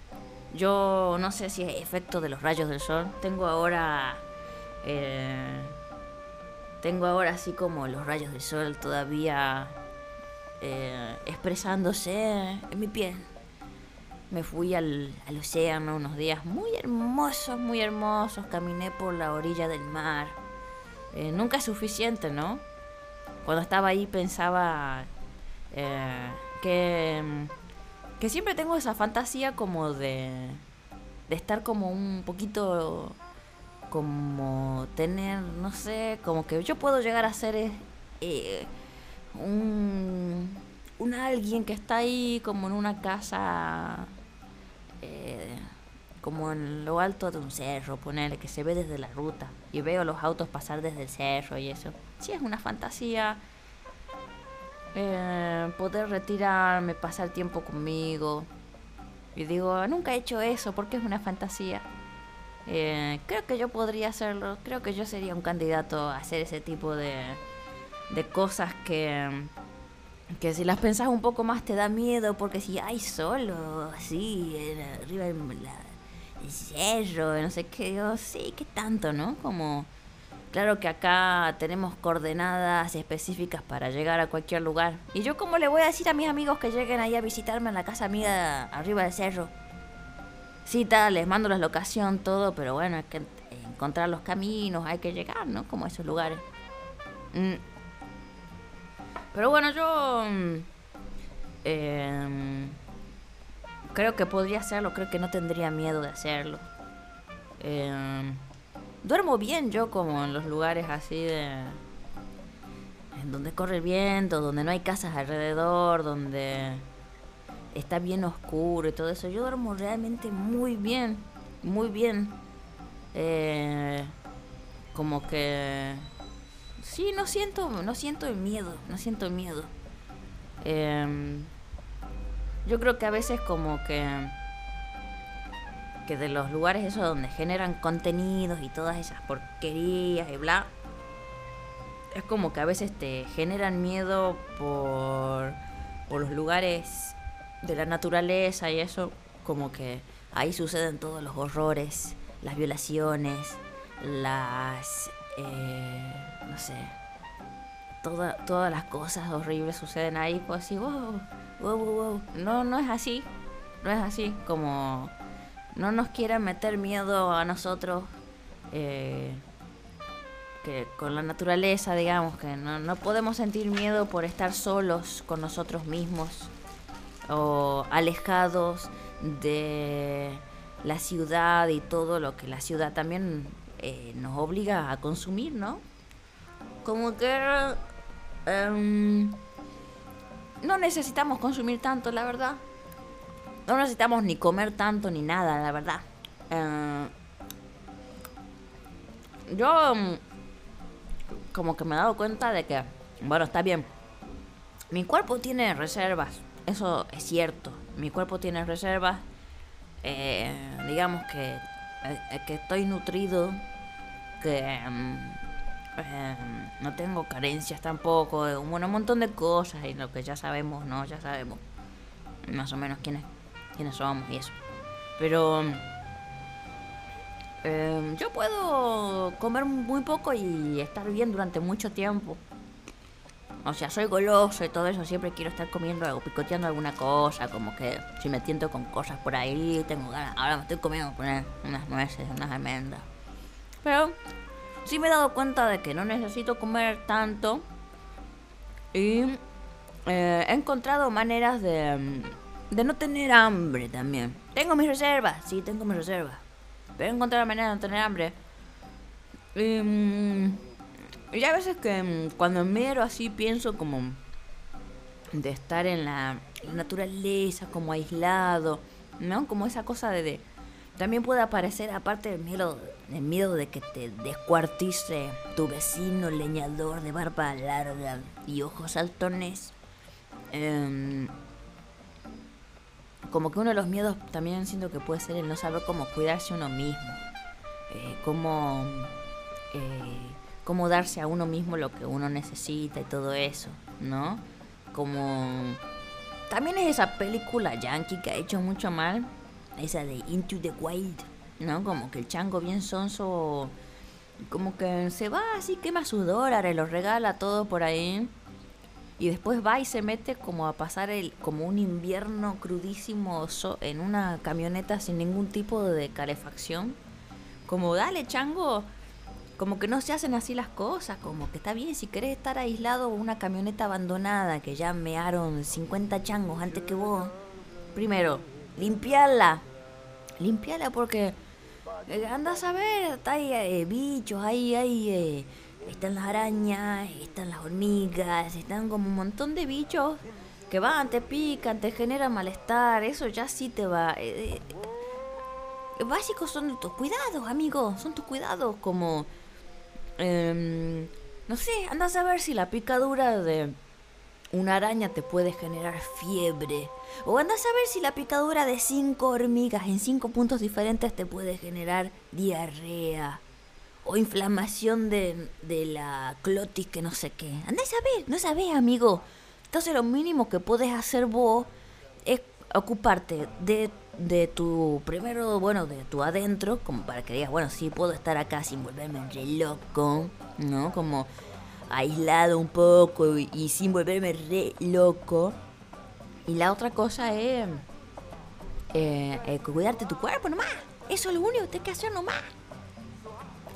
Yo 0.53 1.17
no 1.19 1.31
sé 1.31 1.49
si 1.49 1.63
es 1.63 1.81
efecto 1.81 2.19
de 2.19 2.29
los 2.29 2.41
rayos 2.41 2.67
del 2.69 2.79
sol. 2.79 3.07
Tengo 3.21 3.47
ahora. 3.47 4.15
Eh, 4.85 5.61
tengo 6.81 7.05
ahora 7.05 7.31
así 7.31 7.53
como 7.53 7.87
los 7.87 8.05
rayos 8.05 8.31
del 8.31 8.41
sol 8.41 8.75
todavía 8.75 9.67
eh, 10.61 11.15
expresándose 11.25 12.59
en 12.69 12.79
mi 12.79 12.87
piel. 12.87 13.15
Me 14.31 14.43
fui 14.43 14.73
al, 14.73 15.13
océano 15.39 15.95
unos 15.95 16.15
días 16.15 16.45
muy 16.45 16.75
hermosos, 16.75 17.57
muy 17.57 17.81
hermosos. 17.81 18.45
Caminé 18.47 18.91
por 18.91 19.13
la 19.13 19.33
orilla 19.33 19.67
del 19.67 19.81
mar. 19.81 20.27
Eh, 21.13 21.31
nunca 21.31 21.57
es 21.57 21.63
suficiente, 21.63 22.29
¿no? 22.29 22.59
Cuando 23.45 23.61
estaba 23.61 23.89
ahí 23.89 24.05
pensaba 24.05 25.05
que 26.61 27.47
que 28.21 28.29
siempre 28.29 28.53
tengo 28.53 28.75
esa 28.75 28.93
fantasía 28.93 29.55
como 29.55 29.93
de, 29.93 30.29
de 31.27 31.35
estar 31.35 31.63
como 31.63 31.89
un 31.89 32.21
poquito 32.23 33.15
como 33.89 34.85
tener, 34.95 35.41
no 35.41 35.71
sé, 35.71 36.19
como 36.23 36.45
que 36.45 36.63
yo 36.63 36.75
puedo 36.75 37.01
llegar 37.01 37.25
a 37.25 37.33
ser 37.33 37.71
eh, 38.21 38.67
un, 39.33 40.55
un 40.99 41.13
alguien 41.15 41.65
que 41.65 41.73
está 41.73 41.97
ahí 41.97 42.39
como 42.45 42.67
en 42.67 42.73
una 42.73 43.01
casa, 43.01 44.05
eh, 45.01 45.55
como 46.21 46.51
en 46.51 46.85
lo 46.85 46.99
alto 46.99 47.31
de 47.31 47.39
un 47.39 47.49
cerro, 47.49 47.97
ponerle 47.97 48.37
que 48.37 48.47
se 48.47 48.61
ve 48.61 48.75
desde 48.75 48.99
la 48.99 49.07
ruta 49.07 49.47
y 49.71 49.81
veo 49.81 50.03
los 50.03 50.23
autos 50.23 50.47
pasar 50.47 50.83
desde 50.83 51.01
el 51.01 51.09
cerro 51.09 51.57
y 51.57 51.69
eso. 51.69 51.91
Sí, 52.19 52.33
es 52.33 52.41
una 52.43 52.59
fantasía 52.59 53.37
eh, 54.95 55.71
poder 55.77 56.09
retirarme, 56.09 56.93
pasar 56.93 57.29
tiempo 57.29 57.61
conmigo. 57.61 58.45
Y 59.35 59.45
digo, 59.45 59.87
nunca 59.87 60.13
he 60.13 60.17
hecho 60.17 60.41
eso 60.41 60.73
porque 60.73 60.97
es 60.97 61.03
una 61.03 61.19
fantasía. 61.19 61.81
Eh, 62.67 63.19
creo 63.25 63.45
que 63.45 63.57
yo 63.57 63.69
podría 63.69 64.09
hacerlo, 64.09 64.57
creo 64.63 64.81
que 64.81 64.93
yo 64.93 65.05
sería 65.05 65.33
un 65.33 65.41
candidato 65.41 66.09
a 66.09 66.17
hacer 66.17 66.41
ese 66.41 66.61
tipo 66.61 66.95
de, 66.95 67.23
de 68.11 68.27
cosas 68.27 68.73
que, 68.85 69.29
que 70.39 70.53
si 70.53 70.63
las 70.63 70.77
pensás 70.77 71.07
un 71.07 71.21
poco 71.21 71.43
más 71.43 71.63
te 71.63 71.73
da 71.73 71.89
miedo 71.89 72.35
porque 72.35 72.61
si 72.61 72.77
hay 72.77 72.99
solo, 72.99 73.91
así, 73.97 74.55
arriba 75.01 75.25
del 75.25 75.35
cerro, 76.49 77.41
no 77.41 77.49
sé 77.49 77.65
qué, 77.65 77.91
digo, 77.91 78.17
sí, 78.17 78.53
qué 78.55 78.65
tanto, 78.65 79.13
¿no? 79.13 79.35
Como 79.41 79.85
Claro 80.51 80.81
que 80.81 80.89
acá 80.89 81.55
tenemos 81.59 81.95
coordenadas 81.95 82.93
específicas 82.95 83.61
para 83.61 83.89
llegar 83.89 84.19
a 84.19 84.27
cualquier 84.27 84.61
lugar. 84.61 84.95
¿Y 85.13 85.21
yo 85.21 85.37
cómo 85.37 85.57
le 85.57 85.69
voy 85.69 85.81
a 85.81 85.85
decir 85.85 86.09
a 86.09 86.13
mis 86.13 86.27
amigos 86.27 86.59
que 86.59 86.71
lleguen 86.71 86.99
ahí 86.99 87.15
a 87.15 87.21
visitarme 87.21 87.69
en 87.69 87.75
la 87.75 87.85
casa 87.85 88.03
amiga 88.03 88.63
arriba 88.63 89.03
del 89.03 89.13
cerro? 89.13 89.47
Sí, 90.65 90.83
tal, 90.83 91.13
les 91.13 91.25
mando 91.25 91.47
la 91.47 91.57
locación, 91.57 92.19
todo, 92.19 92.53
pero 92.53 92.73
bueno, 92.73 92.97
hay 92.97 93.03
que 93.03 93.21
encontrar 93.65 94.09
los 94.09 94.21
caminos, 94.21 94.85
hay 94.85 94.99
que 94.99 95.13
llegar, 95.13 95.47
¿no? 95.47 95.63
Como 95.69 95.85
a 95.85 95.87
esos 95.87 96.05
lugares. 96.05 96.37
Mm. 97.33 97.55
Pero 99.33 99.49
bueno, 99.49 99.71
yo... 99.71 100.25
Mm, 100.29 100.55
em, 101.63 102.69
creo 103.93 104.17
que 104.17 104.25
podría 104.25 104.59
hacerlo, 104.59 104.93
creo 104.93 105.09
que 105.09 105.17
no 105.17 105.29
tendría 105.29 105.71
miedo 105.71 106.01
de 106.01 106.09
hacerlo. 106.09 106.59
Eh, 107.61 108.33
duermo 109.03 109.37
bien 109.37 109.71
yo 109.71 109.89
como 109.89 110.23
en 110.23 110.33
los 110.33 110.45
lugares 110.45 110.87
así 110.89 111.15
de 111.15 111.63
en 113.21 113.31
donde 113.31 113.51
corre 113.51 113.77
el 113.77 113.81
viento, 113.81 114.41
donde 114.41 114.63
no 114.63 114.71
hay 114.71 114.79
casas 114.79 115.15
alrededor, 115.15 116.03
donde 116.03 116.73
está 117.75 117.99
bien 117.99 118.23
oscuro 118.23 118.89
y 118.89 118.91
todo 118.91 119.09
eso. 119.09 119.29
Yo 119.29 119.41
duermo 119.41 119.75
realmente 119.75 120.31
muy 120.31 120.75
bien, 120.75 121.17
muy 121.61 121.89
bien. 121.89 122.29
Eh, 123.13 124.03
como 124.93 125.25
que 125.27 125.93
sí, 126.81 127.11
no 127.15 127.27
siento, 127.27 127.69
no 127.69 127.95
siento 127.95 128.27
el 128.27 128.35
miedo, 128.35 128.73
no 128.89 128.97
siento 128.97 129.25
el 129.25 129.33
miedo. 129.33 129.63
Em, 130.65 131.43
yo 132.67 132.79
creo 132.79 132.97
que 132.97 133.05
a 133.05 133.11
veces 133.11 133.39
como 133.41 133.79
que 133.85 134.03
que 136.05 136.17
de 136.17 136.29
los 136.29 136.51
lugares 136.51 136.83
esos 136.83 137.03
donde 137.03 137.27
generan 137.29 137.73
contenidos 137.75 138.59
y 138.61 138.69
todas 138.69 138.97
esas 138.97 139.21
porquerías 139.21 140.29
y 140.29 140.37
bla, 140.37 140.65
es 142.15 142.23
como 142.23 142.53
que 142.53 142.59
a 142.59 142.65
veces 142.65 142.91
te 142.91 143.25
generan 143.35 143.81
miedo 143.81 144.37
por, 144.57 145.53
por 146.09 146.21
los 146.21 146.31
lugares 146.31 147.15
de 147.61 147.75
la 147.75 147.85
naturaleza 147.85 148.69
y 148.69 148.79
eso, 148.79 149.11
como 149.45 149.71
que 149.71 150.01
ahí 150.33 150.53
suceden 150.53 150.97
todos 150.97 151.23
los 151.23 151.37
horrores, 151.37 152.15
las 152.41 152.55
violaciones, 152.55 153.55
las... 154.03 155.09
Eh, 155.37 156.13
no 156.47 156.57
sé, 156.57 156.73
todas 158.03 158.71
las 158.71 158.83
cosas 158.85 159.29
horribles 159.31 159.77
suceden 159.77 160.17
ahí, 160.17 160.43
pues 160.45 160.65
así, 160.65 160.77
wow, 160.77 161.21
wow, 161.61 161.77
wow, 161.77 162.21
No, 162.35 162.63
no 162.65 162.77
es 162.79 162.89
así, 162.89 163.23
no 163.83 163.91
es 163.91 163.99
así 163.99 164.35
como 164.45 165.09
no 165.75 165.91
nos 165.91 166.09
quieran 166.09 166.43
meter 166.43 166.77
miedo 166.77 167.31
a 167.31 167.45
nosotros 167.45 168.03
eh, 168.71 169.33
que 170.63 170.87
con 170.97 171.15
la 171.15 171.23
naturaleza, 171.23 171.95
digamos, 171.95 172.37
que 172.37 172.55
no, 172.55 172.79
no 172.79 172.95
podemos 172.95 173.37
sentir 173.37 173.67
miedo 173.67 174.05
por 174.05 174.25
estar 174.25 174.53
solos 174.53 175.23
con 175.25 175.41
nosotros 175.41 175.85
mismos 175.85 176.47
o 177.29 177.85
alejados 177.89 178.89
de 179.41 180.37
la 180.83 180.99
ciudad 180.99 181.67
y 181.67 181.79
todo 181.79 182.19
lo 182.19 182.35
que 182.37 182.47
la 182.47 182.61
ciudad 182.61 182.93
también 182.93 183.47
eh, 183.79 184.13
nos 184.15 184.37
obliga 184.37 184.91
a 184.91 184.97
consumir, 184.97 185.53
¿no? 185.53 185.79
Como 186.83 187.17
que 187.17 187.39
em, 188.45 189.31
no 190.63 190.77
necesitamos 190.77 191.39
consumir 191.39 191.79
tanto, 191.79 192.11
la 192.11 192.23
verdad. 192.23 192.55
No 193.67 193.77
necesitamos 193.77 194.23
ni 194.23 194.35
comer 194.35 194.71
tanto 194.71 195.09
ni 195.11 195.21
nada, 195.21 195.61
la 195.61 195.71
verdad. 195.71 196.01
Eh, 196.49 197.07
yo 199.55 199.95
mm, 199.95 200.13
como 201.53 201.77
que 201.77 201.85
me 201.85 201.95
he 201.95 201.97
dado 201.97 202.15
cuenta 202.15 202.51
de 202.51 202.65
que, 202.65 202.83
bueno, 203.21 203.45
está 203.45 203.61
bien. 203.61 203.85
Mi 204.89 205.03
cuerpo 205.05 205.39
tiene 205.39 205.73
reservas, 205.73 206.39
eso 206.65 207.07
es 207.11 207.23
cierto. 207.23 207.71
Mi 207.97 208.09
cuerpo 208.09 208.39
tiene 208.39 208.65
reservas. 208.65 209.19
Eh, 210.03 210.53
digamos 210.87 211.23
que, 211.31 211.55
eh, 212.03 212.41
que 212.47 212.55
estoy 212.55 212.85
nutrido, 212.85 213.51
que, 214.41 214.79
mm, 214.89 215.41
Em, 215.97 216.69
no 216.81 216.95
tengo 216.95 217.23
carencias 217.25 217.81
tampoco. 217.81 218.61
Bueno, 218.61 218.85
un 218.85 218.91
montón 218.91 219.19
de 219.19 219.29
cosas 219.29 219.83
y 219.85 219.93
lo 219.93 220.11
que 220.11 220.23
ya 220.23 220.35
sabemos, 220.35 220.85
¿no? 220.85 221.03
Ya 221.05 221.19
sabemos 221.19 221.59
más 222.51 222.71
o 222.71 222.77
menos 222.77 222.97
quiénes, 223.03 223.23
quiénes 223.81 223.95
somos 223.95 224.29
y 224.29 224.35
eso. 224.35 224.51
Pero 225.17 225.63
em, 227.63 228.15
yo 228.15 228.29
puedo 228.31 229.33
comer 229.39 229.65
muy 229.65 230.01
poco 230.01 230.33
y 230.33 230.79
estar 230.79 231.09
bien 231.09 231.31
durante 231.31 231.59
mucho 231.59 231.91
tiempo. 231.91 232.37
O 233.65 233.73
sea, 233.73 233.89
soy 233.89 234.05
goloso 234.05 234.65
y 234.65 234.69
todo 234.69 234.87
eso, 234.87 235.05
siempre 235.05 235.31
quiero 235.31 235.49
estar 235.49 235.69
comiendo 235.69 236.05
algo, 236.05 236.19
picoteando 236.19 236.67
alguna 236.67 236.93
cosa, 236.93 237.47
como 237.47 237.75
que 237.75 237.99
si 238.21 238.29
me 238.29 238.39
tiento 238.39 238.69
con 238.71 238.85
cosas 238.85 239.17
por 239.19 239.35
ahí, 239.35 239.83
tengo 239.87 240.09
ganas. 240.09 240.35
Ahora 240.37 240.57
me 240.57 240.61
estoy 240.63 240.77
comiendo 240.77 241.13
unas 241.63 241.89
nueces, 241.89 242.27
unas 242.35 242.51
almendras. 242.51 243.01
Pero 243.83 244.11
sí 244.85 244.99
me 244.99 245.07
he 245.07 245.09
dado 245.11 245.33
cuenta 245.33 245.67
de 245.67 245.81
que 245.81 245.93
no 245.93 246.05
necesito 246.05 246.57
comer 246.57 247.05
tanto. 247.05 247.61
Y 248.93 249.37
eh, 250.07 250.45
he 250.47 250.53
encontrado 250.53 251.11
maneras 251.11 251.61
de, 251.61 252.23
de 252.71 252.83
no 252.83 252.95
tener 252.95 253.31
hambre 253.31 253.89
también. 253.89 254.33
Tengo 254.53 254.75
mis 254.75 254.87
reservas, 254.87 255.43
sí, 255.45 255.61
tengo 255.61 255.85
mis 255.85 255.97
reservas. 255.97 256.37
Pero 256.97 257.11
he 257.11 257.13
encontrado 257.13 257.45
maneras 257.45 257.71
de 257.71 257.75
no 257.75 257.81
tener 257.81 258.03
hambre. 258.03 258.33
Mm, 259.55 260.53
y 261.33 261.43
hay 261.43 261.53
veces 261.53 261.75
que 261.77 262.01
mm, 262.01 262.37
cuando 262.37 262.63
miro 262.63 263.03
así 263.03 263.29
pienso 263.29 263.77
como 263.77 264.01
de 265.33 265.49
estar 265.49 265.85
en 265.85 266.05
la 266.05 266.39
naturaleza, 266.73 267.67
como 267.67 267.91
aislado, 267.91 268.79
¿no? 269.19 269.45
Como 269.47 269.67
esa 269.67 269.83
cosa 269.83 270.09
de, 270.11 270.39
también 270.97 271.23
puede 271.23 271.41
aparecer 271.41 271.91
aparte 271.91 272.31
del 272.31 272.41
miedo, 272.41 272.79
el 273.11 273.21
miedo 273.21 273.55
de 273.55 273.67
que 273.67 273.81
te 273.93 274.09
descuartice 274.09 275.29
tu 275.57 275.67
vecino 275.67 276.29
leñador 276.29 277.01
de 277.01 277.11
barba 277.11 277.53
larga 277.55 278.19
y 278.47 278.61
ojos 278.61 278.93
saltones. 278.93 279.73
Em, 280.53 281.27
como 283.29 283.51
que 283.51 283.59
uno 283.59 283.69
de 283.69 283.75
los 283.75 283.87
miedos 283.87 284.15
también 284.31 284.65
siento 284.65 284.91
que 284.91 284.99
puede 284.99 285.19
ser 285.19 285.35
el 285.37 285.47
no 285.47 285.55
saber 285.55 285.83
cómo 285.85 286.05
cuidarse 286.15 286.53
uno 286.53 286.69
mismo. 286.69 287.11
Eh, 287.93 288.15
cómo 288.23 288.85
eh, 289.73 290.31
cómo 290.63 290.89
darse 290.89 291.21
a 291.21 291.27
uno 291.27 291.45
mismo 291.45 291.77
lo 291.77 291.91
que 291.91 292.05
uno 292.05 292.29
necesita 292.29 292.99
y 292.99 293.03
todo 293.03 293.33
eso, 293.33 293.69
¿no? 293.99 294.39
Como... 294.93 295.75
También 296.49 296.77
es 296.77 296.87
esa 296.87 297.17
película 297.17 297.75
yankee 297.75 298.21
que 298.21 298.31
ha 298.31 298.35
hecho 298.35 298.59
mucho 298.59 298.91
mal, 298.91 299.25
esa 299.77 300.03
de 300.03 300.21
Into 300.27 300.59
the 300.59 300.71
Wild, 300.79 301.17
¿no? 301.59 301.83
Como 301.83 302.11
que 302.11 302.19
el 302.19 302.27
chango 302.27 302.59
bien 302.59 302.81
sonso, 302.81 303.69
como 304.49 304.75
que 304.75 305.09
se 305.11 305.29
va 305.29 305.41
así, 305.57 305.77
quema 305.77 306.03
sus 306.03 306.25
dólares, 306.25 306.75
los 306.75 306.91
regala 306.91 307.37
todo 307.37 307.65
por 307.65 307.83
ahí. 307.83 308.27
Y 309.21 309.29
después 309.29 309.63
va 309.63 309.79
y 309.79 309.85
se 309.85 310.01
mete 310.01 310.33
como 310.33 310.65
a 310.65 310.73
pasar 310.73 311.11
el, 311.11 311.31
como 311.43 311.67
un 311.67 311.77
invierno 311.77 312.57
crudísimo 312.59 313.47
en 313.79 313.99
una 313.99 314.39
camioneta 314.41 314.99
sin 314.99 315.19
ningún 315.19 315.45
tipo 315.45 315.83
de 315.83 316.09
calefacción. 316.09 316.95
Como, 317.67 317.93
dale, 317.93 318.25
chango, 318.25 318.83
como 319.57 319.77
que 319.77 319.87
no 319.87 320.01
se 320.01 320.13
hacen 320.13 320.33
así 320.33 320.55
las 320.55 320.69
cosas, 320.69 321.19
como 321.19 321.51
que 321.51 321.59
está 321.59 321.75
bien 321.75 321.93
si 321.93 322.07
querés 322.07 322.35
estar 322.35 322.57
aislado 322.57 323.09
una 323.09 323.37
camioneta 323.37 323.85
abandonada 323.85 324.59
que 324.59 324.73
ya 324.73 324.91
mearon 324.91 325.65
50 325.65 326.23
changos 326.23 326.59
antes 326.59 326.81
que 326.81 326.95
vos. 326.95 327.29
Primero, 327.93 328.39
limpiarla. 328.79 329.61
Limpiarla 330.39 330.89
porque 330.89 331.35
eh, 332.07 332.25
andas 332.25 332.63
a 332.63 332.71
ver, 332.71 333.11
está 333.13 333.33
ahí 333.33 333.53
eh, 333.53 333.85
bichos, 333.85 334.43
ahí 334.43 334.73
eh, 334.73 335.45
están 335.89 336.15
las 336.15 336.25
arañas, 336.25 337.09
están 337.21 337.49
las 337.49 337.59
hormigas, 337.59 338.55
están 338.55 338.89
como 338.89 339.07
un 339.07 339.15
montón 339.15 339.55
de 339.55 339.65
bichos 339.65 340.17
que 340.69 340.79
van, 340.79 341.09
te 341.09 341.21
pican, 341.21 341.79
te 341.79 341.91
generan 341.91 342.33
malestar, 342.33 343.03
eso 343.03 343.27
ya 343.27 343.47
sí 343.47 343.69
te 343.69 343.85
va. 343.85 344.15
básicos 346.05 346.51
son 346.51 346.79
tus 346.79 346.93
cuidados, 346.93 347.47
amigo, 347.47 347.95
son 347.97 348.13
tus 348.13 348.25
cuidados 348.25 348.75
como 348.81 349.25
Em, 350.17 351.07
no 351.47 351.57
sé, 351.57 351.71
andas 351.89 352.15
a 352.15 352.23
ver 352.23 352.39
si 352.39 352.53
la 352.53 352.69
picadura 352.69 353.39
de 353.39 353.73
una 354.51 354.75
araña 354.75 355.09
te 355.09 355.23
puede 355.23 355.51
generar 355.51 355.99
fiebre. 356.19 356.89
O 357.25 357.39
andas 357.39 357.65
a 357.65 357.73
ver 357.73 357.87
si 357.87 358.01
la 358.01 358.13
picadura 358.13 358.65
de 358.65 358.77
cinco 358.79 359.29
hormigas 359.29 359.87
en 359.87 359.99
cinco 359.99 360.29
puntos 360.29 360.59
diferentes 360.59 361.15
te 361.15 361.25
puede 361.25 361.57
generar 361.57 362.11
diarrea. 362.31 363.41
O 364.03 364.17
inflamación 364.17 365.09
de, 365.09 365.49
de 365.61 365.85
la 365.85 366.37
clotis 366.41 366.87
que 366.87 367.01
no 367.01 367.11
sé 367.11 367.29
qué. 367.29 367.51
Andás 367.67 367.91
a 367.93 368.17
ver, 368.17 368.27
no 368.27 368.39
sabés, 368.39 368.75
amigo. 368.75 369.21
Entonces 369.65 369.93
lo 369.93 370.03
mínimo 370.03 370.49
que 370.49 370.59
puedes 370.59 370.91
hacer 370.91 371.27
vos 371.27 371.65
es 372.25 372.41
ocuparte 372.73 373.47
de 373.59 373.89
de 374.17 374.47
tu, 374.47 375.01
primero, 375.05 375.59
bueno, 375.59 375.85
de 375.85 376.03
tu 376.05 376.23
adentro, 376.23 376.79
como 376.79 377.03
para 377.03 377.23
que 377.23 377.33
digas, 377.33 377.49
bueno, 377.49 377.69
sí 377.69 377.89
puedo 377.89 378.11
estar 378.11 378.37
acá 378.37 378.63
sin 378.63 378.83
volverme 378.83 379.27
re 379.31 379.45
loco, 379.45 380.29
¿no? 380.57 380.91
Como 380.91 381.27
aislado 381.89 382.59
un 382.59 382.67
poco 382.67 383.37
y, 383.37 383.69
sin 383.69 383.93
volverme 383.93 384.33
re 384.33 384.73
loco. 384.79 385.53
Y 386.47 386.55
la 386.55 386.71
otra 386.71 386.91
cosa 386.91 387.33
es 387.33 387.67
eh, 388.93 389.39
eh, 389.45 389.59
cuidarte 389.59 390.05
tu 390.05 390.17
cuerpo 390.17 390.49
nomás. 390.49 390.67
Eso 391.09 391.29
es 391.29 391.35
lo 391.35 391.41
único 391.41 391.63
que 391.63 391.69
tienes 391.71 391.85
que 391.85 391.91
hacer 391.91 392.11
nomás. 392.11 392.41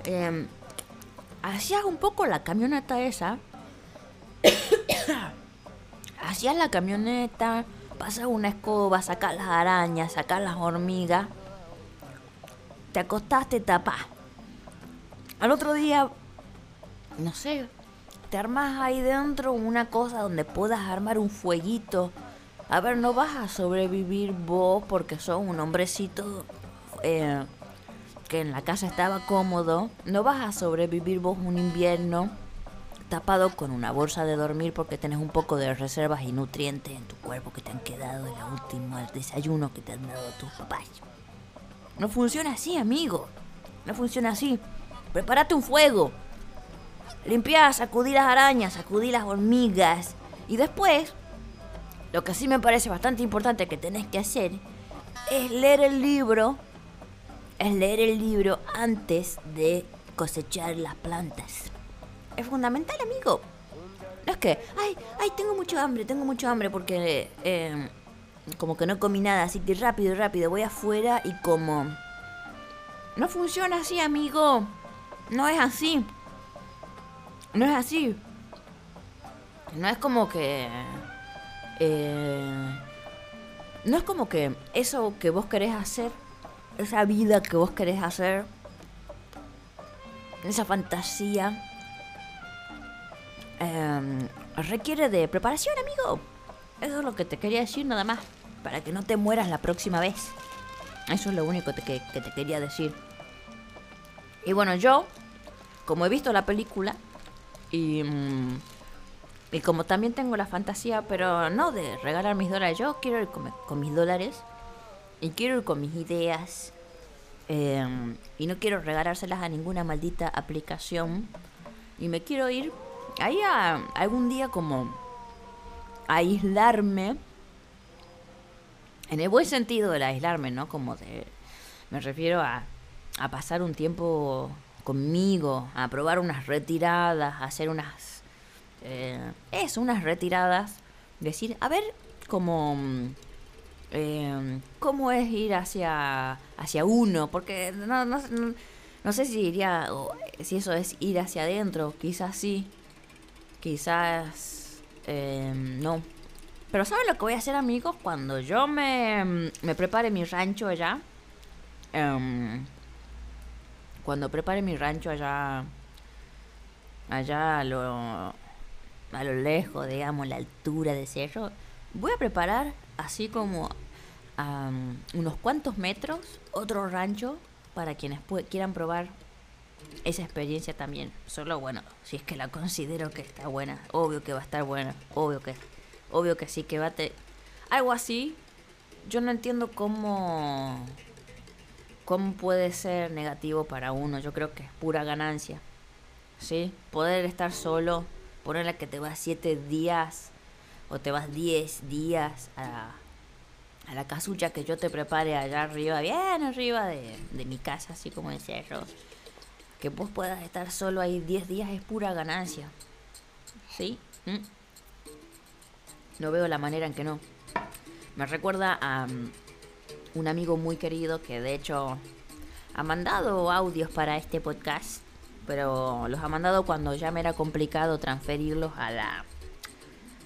Eh, 0.06 0.48
hacías 1.42 1.84
un 1.84 1.98
poco 1.98 2.26
la 2.26 2.44
camioneta 2.44 3.02
esa. 3.02 3.38
hacías 6.22 6.56
la 6.56 6.70
camioneta 6.70 7.66
pasas 7.98 8.26
una 8.26 8.50
escoba, 8.50 9.02
sacas 9.02 9.36
las 9.36 9.48
arañas, 9.48 10.14
sacas 10.14 10.42
las 10.42 10.56
hormigas, 10.58 11.28
te 12.92 13.00
acostaste, 13.00 13.60
tapás. 13.60 14.06
Al 15.40 15.52
otro 15.52 15.74
día, 15.74 16.10
no 17.18 17.34
sé, 17.34 17.68
te 18.30 18.38
armas 18.38 18.82
ahí 18.82 19.02
dentro 19.02 19.54
una 19.54 19.90
cosa 19.90 20.22
donde 20.22 20.46
puedas 20.46 20.82
armar 20.82 21.18
un 21.18 21.30
fueguito. 21.30 22.12
A 22.70 22.80
ver, 22.80 22.98
no 22.98 23.14
vas 23.14 23.36
a 23.36 23.48
sobrevivir 23.48 24.32
vos 24.32 24.84
porque 24.88 25.20
sos 25.20 25.40
un 25.40 25.60
hombrecito 25.60 26.46
eh, 27.04 27.44
que 28.28 28.42
en 28.42 28.52
la 28.52 28.62
casa 28.62 28.88
estaba 28.88 29.26
cómodo. 29.26 29.90
No 30.06 30.24
vas 30.24 30.44
a 30.44 30.52
sobrevivir 30.52 31.20
vos 31.20 31.38
un 31.38 31.58
invierno 31.58 32.30
tapado 33.10 33.56
con 33.56 33.72
una 33.72 33.92
bolsa 33.92 34.26
de 34.26 34.36
dormir 34.36 34.74
porque 34.74 34.98
tenés 34.98 35.20
un 35.20 35.30
poco 35.30 35.58
de 35.58 35.74
reservas 35.74 36.24
y 36.24 36.32
nutrientes 36.32 36.96
en 36.96 37.04
tu 37.06 37.16
cuerpo 37.18 37.54
que 37.54 37.62
te 37.62 37.72
han 37.72 37.80
quedado 37.80 38.26
de 38.26 38.32
la 38.32 38.46
última 38.48 39.04
desayuno 39.14 39.74
que 39.74 39.82
te 39.82 39.94
han 39.94 40.08
dado 40.08 40.30
tus 40.40 40.52
papás. 40.54 40.86
No 42.00 42.10
funciona 42.10 42.54
así, 42.54 42.78
amigo. 42.78 43.28
No 43.86 43.94
funciona 43.94 44.32
así. 44.32 44.60
Prepárate 45.14 45.54
un 45.54 45.64
fuego. 45.64 46.12
Limpiar, 47.26 47.74
sacudí 47.74 48.12
las 48.12 48.26
arañas, 48.26 48.74
sacudí 48.74 49.12
las 49.12 49.24
hormigas. 49.24 50.16
Y 50.48 50.58
después, 50.58 51.14
lo 52.12 52.24
que 52.24 52.34
sí 52.34 52.48
me 52.48 52.60
parece 52.60 52.90
bastante 52.90 53.24
importante 53.24 53.68
que 53.68 53.78
tenés 53.78 54.08
que 54.08 54.20
hacer 54.20 54.52
es 55.32 55.52
leer 55.52 55.82
el 55.82 56.02
libro. 56.02 56.58
Es 57.60 57.74
leer 57.74 58.00
el 58.00 58.20
libro 58.20 58.60
antes 58.74 59.38
de 59.56 59.86
cosechar 60.16 60.76
las 60.76 60.96
plantas 60.96 61.72
es 62.38 62.48
fundamental, 62.48 62.98
amigo. 63.02 63.42
No 64.26 64.34
es 64.34 64.38
que, 64.38 64.60
ay, 64.78 64.98
ay, 65.20 65.30
tengo 65.36 65.54
mucho 65.56 65.80
hambre, 65.80 66.06
tengo 66.06 66.26
mucho 66.26 66.50
hambre 66.50 66.70
porque 66.70 67.30
eh, 67.44 67.90
como 68.58 68.76
que 68.76 68.88
no 68.88 69.00
comí 69.00 69.20
nada, 69.20 69.44
así 69.44 69.60
que 69.60 69.76
rápido, 69.76 70.16
rápido, 70.16 70.50
voy 70.50 70.64
afuera 70.64 71.22
y 71.24 71.34
como... 71.42 71.86
No 73.16 73.30
funciona 73.30 73.78
así, 73.78 74.00
amigo. 74.00 74.68
No 75.30 75.48
es 75.48 75.60
así. 75.60 76.06
No 77.54 77.66
es 77.66 77.72
así. 77.74 78.16
No 79.76 79.88
es 79.88 79.98
como 79.98 80.28
que... 80.28 80.68
Eh, 81.80 82.80
no 83.86 83.98
es 83.98 84.04
como 84.04 84.28
que 84.28 84.56
eso 84.74 85.14
que 85.20 85.30
vos 85.30 85.46
querés 85.46 85.74
hacer, 85.74 86.12
esa 86.78 87.06
vida 87.06 87.42
que 87.42 87.58
vos 87.58 87.72
querés 87.72 88.02
hacer, 88.02 88.46
esa 90.44 90.66
fantasía, 90.66 91.62
Em, 93.60 94.28
requiere 94.56 95.10
de 95.10 95.28
preparación, 95.28 95.76
amigo. 95.80 96.20
Eso 96.82 97.00
es 97.00 97.06
lo 97.06 97.16
que 97.16 97.26
te 97.26 97.38
quería 97.38 97.62
decir 97.62 97.86
nada 97.86 98.04
más. 98.04 98.20
Para 98.64 98.82
que 98.82 98.92
no 98.92 99.04
te 99.04 99.16
mueras 99.16 99.48
la 99.50 99.60
próxima 99.60 100.00
vez. 100.00 100.16
Eso 101.08 101.30
es 101.30 101.36
lo 101.36 101.46
único 101.46 101.74
que, 101.74 101.82
te 101.82 102.32
quería 102.36 102.60
decir. 102.60 102.94
Y 104.46 104.54
bueno, 104.54 104.76
yo, 104.76 105.06
como 105.86 106.06
he 106.06 106.10
visto 106.10 106.34
la 106.34 106.46
película, 106.46 106.96
y, 107.72 108.04
mm, 108.04 108.60
y 109.52 109.60
como 109.62 109.84
también 109.84 110.14
tengo 110.14 110.36
la 110.36 110.48
fantasía, 110.48 111.04
pero 111.04 111.50
no 111.50 111.72
de 111.72 111.98
regalar 111.98 112.36
mis 112.36 112.50
dólares, 112.50 112.78
yo 112.78 112.98
quiero 113.02 113.22
ir 113.22 113.28
con, 113.28 113.80
mis 113.80 113.94
dólares 113.94 114.42
y 115.22 115.30
quiero 115.30 115.58
ir 115.58 115.64
con 115.64 115.82
mis 115.82 115.96
ideas. 115.96 116.74
Em, 117.48 118.18
y 118.38 118.48
no 118.48 118.58
quiero 118.58 118.82
regalárselas 118.82 119.44
a 119.44 119.50
ninguna 119.50 119.84
maldita 119.84 120.28
aplicación 120.28 121.28
Y 122.00 122.08
me 122.08 122.24
quiero 122.24 122.50
ir 122.50 122.72
ahí 123.20 123.38
a, 123.46 123.76
algún 123.94 124.30
día 124.30 124.48
como 124.50 124.96
aislarme. 126.08 127.18
En 129.10 129.20
el 129.20 129.30
buen 129.30 129.46
sentido 129.46 129.92
del 129.92 130.04
aislarme, 130.04 130.52
¿no? 130.52 130.68
Como 130.68 130.96
de... 130.96 131.26
Me 131.92 132.00
refiero 132.00 132.42
a, 132.42 132.64
a 133.20 133.30
pasar 133.30 133.62
un 133.62 133.76
tiempo 133.76 134.50
conmigo, 134.84 135.70
a 135.76 135.88
probar 135.90 136.20
unas 136.20 136.48
retiradas, 136.48 137.36
a 137.42 137.46
hacer 137.46 137.70
unas... 137.70 138.24
Eh, 138.84 139.20
eso, 139.52 139.82
unas 139.82 140.04
retiradas. 140.04 140.78
Decir, 141.20 141.56
a 141.60 141.70
ver, 141.70 141.84
como... 142.28 142.78
Eh, 143.92 144.60
¿Cómo 144.80 145.12
es 145.12 145.30
ir 145.30 145.54
hacia, 145.54 146.40
hacia 146.58 146.86
uno? 146.86 147.28
Porque 147.28 147.72
no, 147.72 148.06
no, 148.06 148.22
no 149.04 149.14
sé 149.14 149.26
si 149.26 149.40
iría, 149.42 149.88
si 150.42 150.58
eso 150.58 150.74
es 150.74 150.96
ir 151.00 151.20
hacia 151.20 151.44
adentro, 151.44 151.94
quizás 152.00 152.36
sí, 152.36 152.68
quizás 153.60 154.82
eh, 155.06 155.54
no. 155.56 156.02
Pero 156.72 156.86
¿saben 156.86 157.08
lo 157.08 157.14
que 157.14 157.20
voy 157.20 157.34
a 157.34 157.38
hacer 157.38 157.56
amigos? 157.56 157.96
Cuando 158.02 158.40
yo 158.40 158.68
me, 158.68 159.52
me 159.62 159.76
prepare 159.76 160.10
mi 160.10 160.24
rancho 160.26 160.68
allá, 160.68 161.00
em, 161.94 162.66
cuando 164.04 164.30
prepare 164.30 164.62
mi 164.62 164.76
rancho 164.76 165.10
allá, 165.10 165.64
allá 167.10 167.60
a 167.60 167.64
lo, 167.64 168.34
a 169.12 169.24
lo 169.24 169.34
lejos, 169.36 169.88
digamos, 169.88 170.28
la 170.28 170.38
altura 170.38 170.94
de 170.94 171.06
cerro, 171.06 171.52
voy 171.94 172.12
a 172.12 172.18
preparar 172.18 172.74
así 172.98 173.30
como 173.30 173.70
unos 175.14 175.38
cuantos 175.38 175.78
metros 175.78 176.20
otro 176.52 176.90
rancho 176.90 177.38
para 177.74 177.96
quienes 177.96 178.20
quieran 178.50 178.74
probar 178.74 179.08
esa 180.04 180.24
experiencia 180.24 180.76
también. 180.76 181.12
Solo 181.26 181.60
bueno, 181.60 181.82
si 182.04 182.18
es 182.18 182.24
que 182.24 182.36
la 182.36 182.48
considero 182.50 183.10
que 183.10 183.22
está 183.22 183.48
buena, 183.48 183.80
obvio 183.92 184.24
que 184.24 184.34
va 184.34 184.40
a 184.40 184.44
estar 184.44 184.64
buena, 184.64 184.96
obvio 185.14 185.40
que 185.40 185.56
obvio 186.12 186.38
que 186.38 186.48
sí 186.48 186.64
que 186.64 186.80
va 186.80 186.88
a 186.88 186.92
te 186.92 187.14
algo 187.70 187.92
así. 187.92 188.36
Yo 189.10 189.22
no 189.22 189.32
entiendo 189.32 189.70
cómo 189.72 190.84
cómo 192.06 192.34
puede 192.34 192.72
ser 192.72 193.12
negativo 193.12 193.66
para 193.66 193.92
uno. 193.92 194.20
Yo 194.20 194.34
creo 194.34 194.54
que 194.54 194.64
es 194.64 194.70
pura 194.80 195.04
ganancia. 195.04 195.60
¿Sí? 196.40 196.72
Poder 196.92 197.26
estar 197.26 197.52
solo, 197.52 198.06
ponerle 198.44 198.76
que 198.76 198.88
te 198.88 199.00
vas 199.00 199.18
siete 199.18 199.56
días 199.56 200.32
o 200.90 201.00
te 201.00 201.12
vas 201.12 201.34
diez 201.34 201.88
días 201.90 202.50
a 202.58 202.92
a 203.88 203.94
la 203.94 204.08
casucha 204.08 204.50
que 204.50 204.64
yo 204.64 204.78
te 204.78 204.90
prepare 204.90 205.38
allá 205.38 205.64
arriba, 205.64 206.02
bien 206.02 206.44
arriba 206.44 206.88
de, 206.88 207.46
mi 207.46 207.58
casa, 207.58 207.94
así 207.94 208.10
como 208.10 208.32
el 208.32 208.40
cerro. 208.40 208.82
Que 209.80 209.90
vos 209.90 210.10
puedas 210.10 210.42
estar 210.44 210.72
solo 210.72 211.02
ahí 211.02 211.20
10 211.20 211.48
días 211.48 211.70
es 211.70 211.82
pura 211.82 212.14
ganancia. 212.14 212.68
¿Sí? 213.70 214.00
¿Mm? 214.26 214.38
No 216.20 216.32
veo 216.32 216.48
la 216.48 216.58
manera 216.58 216.86
en 216.88 216.94
que 216.94 217.04
no. 217.04 217.20
Me 218.16 218.26
recuerda 218.26 218.78
a 218.82 219.06
mm, 219.06 219.32
un 220.16 220.28
amigo 220.28 220.58
muy 220.58 220.78
querido 220.78 221.22
que 221.22 221.42
de 221.42 221.54
hecho 221.54 221.98
ha 222.74 222.84
mandado 222.84 223.52
audios 223.52 223.92
para 223.92 224.18
este 224.18 224.42
podcast, 224.42 225.02
pero 225.46 226.08
los 226.08 226.22
ha 226.22 226.30
mandado 226.30 226.66
cuando 226.66 226.96
ya 226.96 227.12
me 227.12 227.20
era 227.20 227.34
complicado 227.34 228.00
transferirlos 228.00 228.72
a 228.78 228.92
la 228.92 229.26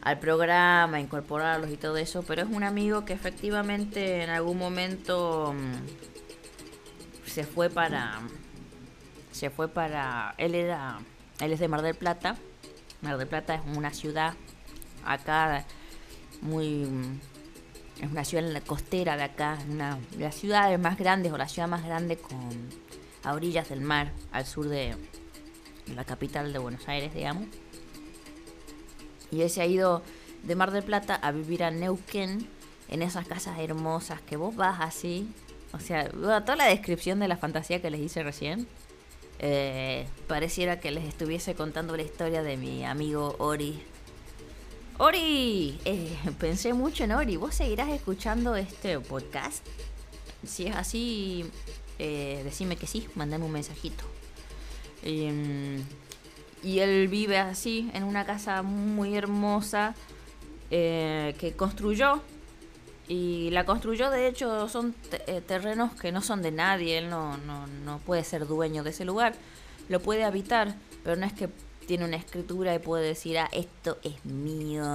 al 0.02 0.20
programa, 0.20 1.00
incorporarlos 1.00 1.72
y 1.72 1.78
todo 1.78 1.98
eso, 1.98 2.24
pero 2.24 2.44
es 2.44 2.50
un 2.50 2.64
amigo 2.64 3.06
que 3.06 3.14
efectivamente 3.14 4.24
en 4.24 4.30
algún 4.30 4.58
momento 4.58 5.54
mm, 5.54 7.28
se 7.30 7.44
fue 7.44 7.70
para 7.70 8.22
se 9.32 9.50
fue 9.50 9.68
para 9.68 10.34
él 10.38 10.56
era 10.56 11.00
él 11.40 11.54
es 11.54 11.60
de 11.60 11.68
Mar 11.68 11.82
del 11.82 11.96
Plata. 11.96 12.36
Mar 13.02 13.18
del 13.18 13.28
Plata 13.28 13.56
es 13.56 13.62
una 13.78 13.94
ciudad 13.94 14.34
acá 15.06 15.66
muy 16.42 16.86
mm, 16.86 17.20
es 18.02 18.10
una 18.10 18.24
ciudad 18.24 18.46
en 18.46 18.54
la 18.54 18.62
costera 18.62 19.18
de 19.18 19.24
acá, 19.24 19.58
una 19.70 20.00
de 20.12 20.24
las 20.24 20.36
ciudades 20.36 20.80
más 20.80 20.98
grandes 20.98 21.34
o 21.34 21.38
la 21.38 21.50
ciudad 21.50 21.68
más 21.68 21.84
grande 21.84 22.18
con 22.18 22.70
a 23.24 23.34
orillas 23.34 23.70
del 23.70 23.82
mar, 23.82 24.14
al 24.32 24.46
sur 24.46 24.70
de 24.70 24.96
la 25.94 26.06
capital 26.06 26.54
de 26.54 26.60
Buenos 26.60 26.88
Aires, 26.88 27.14
digamos. 27.14 27.48
Y 29.32 29.42
él 29.42 29.50
se 29.50 29.62
ha 29.62 29.66
ido 29.66 30.02
de 30.44 30.56
Mar 30.56 30.72
del 30.72 30.84
Plata 30.84 31.16
a 31.16 31.32
vivir 31.32 31.64
a 31.64 31.72
Neuquén, 31.72 32.48
en 32.90 33.02
esas 33.02 33.28
casas 33.28 33.60
hermosas 33.60 34.22
que 34.22 34.36
vos 34.36 34.56
vas 34.56 34.80
así. 34.82 35.30
O 35.74 35.80
sea, 35.80 36.10
toda 36.10 36.56
la 36.56 36.66
descripción 36.66 37.20
de 37.20 37.28
la 37.28 37.38
fantasía 37.38 37.82
que 37.82 37.92
les 37.92 38.02
hice 38.02 38.24
recién. 38.24 38.68
Eh, 39.42 40.06
pareciera 40.28 40.80
que 40.80 40.92
les 40.92 41.06
estuviese 41.06 41.56
contando 41.56 41.96
la 41.96 42.04
historia 42.04 42.44
de 42.44 42.58
mi 42.58 42.84
amigo 42.86 43.36
Ori. 43.40 43.80
Ori, 44.98 45.80
eh, 45.86 46.18
pensé 46.40 46.74
mucho 46.74 47.04
en 47.04 47.12
Ori. 47.12 47.38
¿Vos 47.38 47.56
seguirás 47.56 47.90
escuchando 47.90 48.56
este 48.56 49.00
podcast? 49.00 49.66
Si 50.46 50.66
es 50.66 50.76
así, 50.76 51.46
eh, 52.00 52.42
decime 52.44 52.76
que 52.76 52.88
sí, 52.88 53.08
mandame 53.16 53.46
un 53.46 53.52
mensajito. 53.52 54.04
Em, 55.04 55.84
y 56.64 56.80
él 56.80 57.08
vive 57.08 57.38
así, 57.38 57.90
en 57.94 58.04
una 58.04 58.26
casa 58.26 58.62
muy 58.62 59.16
hermosa 59.16 59.96
eh, 60.72 61.36
que 61.40 61.54
construyó. 61.54 62.22
Y 63.08 63.50
la 63.52 63.66
construyó, 63.66 64.12
de 64.12 64.28
hecho, 64.28 64.70
son 64.70 64.94
eh, 65.26 65.42
terrenos 65.46 65.94
que 65.94 66.12
no 66.12 66.22
son 66.22 66.42
de 66.42 66.52
nadie. 66.52 67.00
Él 67.00 67.10
no, 67.10 67.38
no, 67.38 67.66
no 67.68 67.98
puede 68.00 68.24
ser 68.24 68.46
dueño 68.46 68.84
de 68.84 68.92
ese 68.92 69.04
lugar. 69.04 69.34
Lo 69.88 70.00
puede 70.00 70.24
habitar, 70.24 70.76
pero 71.04 71.16
no 71.16 71.26
es 71.26 71.34
que 71.34 71.50
tiene 71.88 72.06
una 72.06 72.18
escritura 72.18 72.76
y 72.76 72.78
puede 72.78 73.08
decir, 73.08 73.40
ah, 73.40 73.50
esto 73.52 73.98
es 74.04 74.24
mío, 74.24 74.86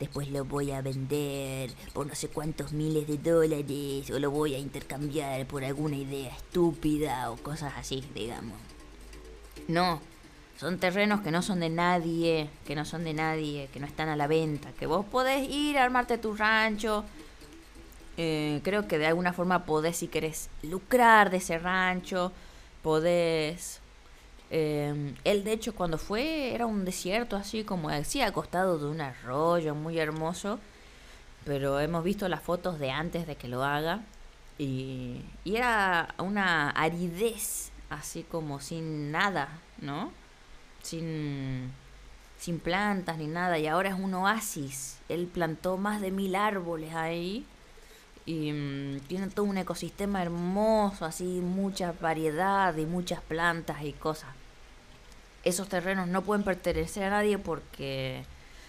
después 0.00 0.28
lo 0.30 0.44
voy 0.44 0.72
a 0.72 0.82
vender 0.82 1.70
por 1.92 2.08
no 2.08 2.14
sé 2.16 2.26
cuántos 2.26 2.72
miles 2.72 3.06
de 3.06 3.18
dólares, 3.18 4.10
o 4.10 4.18
lo 4.18 4.32
voy 4.32 4.56
a 4.56 4.58
intercambiar 4.58 5.46
por 5.46 5.62
alguna 5.62 5.94
idea 5.94 6.30
estúpida 6.30 7.30
o 7.30 7.36
cosas 7.36 7.72
así, 7.76 8.02
digamos. 8.16 8.58
No, 9.68 10.00
son 10.58 10.78
terrenos 10.78 11.20
que 11.20 11.30
no 11.30 11.40
son 11.40 11.60
de 11.60 11.70
nadie, 11.70 12.50
que 12.66 12.74
no 12.74 12.84
son 12.84 13.04
de 13.04 13.14
nadie, 13.14 13.68
que 13.72 13.78
no 13.78 13.86
están 13.86 14.08
a 14.08 14.16
la 14.16 14.26
venta, 14.26 14.72
que 14.72 14.86
vos 14.86 15.06
podés 15.06 15.48
ir 15.48 15.78
a 15.78 15.84
armarte 15.84 16.18
tu 16.18 16.34
rancho. 16.34 17.04
Eh, 18.16 18.60
creo 18.64 18.88
que 18.88 18.98
de 18.98 19.06
alguna 19.06 19.32
forma 19.32 19.64
podés, 19.64 19.98
si 19.98 20.08
querés, 20.08 20.50
lucrar 20.62 21.30
de 21.30 21.36
ese 21.36 21.58
rancho, 21.58 22.32
podés... 22.82 23.80
Eh, 24.50 25.14
él, 25.22 25.44
de 25.44 25.52
hecho, 25.52 25.76
cuando 25.76 25.96
fue, 25.96 26.52
era 26.52 26.66
un 26.66 26.84
desierto 26.84 27.36
así, 27.36 27.62
como 27.62 27.90
decía, 27.90 28.26
acostado 28.26 28.78
de 28.78 28.86
un 28.86 29.00
arroyo 29.00 29.76
muy 29.76 30.00
hermoso. 30.00 30.58
Pero 31.44 31.78
hemos 31.78 32.02
visto 32.02 32.28
las 32.28 32.42
fotos 32.42 32.80
de 32.80 32.90
antes 32.90 33.28
de 33.28 33.36
que 33.36 33.46
lo 33.46 33.62
haga. 33.62 34.00
Y, 34.58 35.22
y 35.44 35.54
era 35.54 36.16
una 36.18 36.70
aridez, 36.70 37.70
así 37.90 38.24
como 38.24 38.58
sin 38.58 39.12
nada, 39.12 39.48
¿no? 39.80 40.10
Sin, 40.88 41.70
sin 42.38 42.58
plantas 42.58 43.18
ni 43.18 43.26
nada, 43.26 43.58
y 43.58 43.66
ahora 43.66 43.90
es 43.90 43.94
un 43.94 44.14
oasis. 44.14 44.98
Él 45.08 45.26
plantó 45.26 45.76
más 45.76 46.00
de 46.00 46.10
mil 46.10 46.34
árboles 46.34 46.94
ahí 46.94 47.46
y 48.26 48.52
mm, 48.52 49.00
tiene 49.08 49.28
todo 49.28 49.46
un 49.46 49.58
ecosistema 49.58 50.22
hermoso, 50.22 51.04
así 51.04 51.24
mucha 51.24 51.92
variedad 51.92 52.76
y 52.76 52.86
muchas 52.86 53.20
plantas 53.20 53.82
y 53.82 53.92
cosas. 53.92 54.30
Esos 55.44 55.68
terrenos 55.68 56.08
no 56.08 56.22
pueden 56.22 56.44
pertenecer 56.44 57.04
a 57.04 57.10
nadie 57.10 57.38
porque 57.38 58.24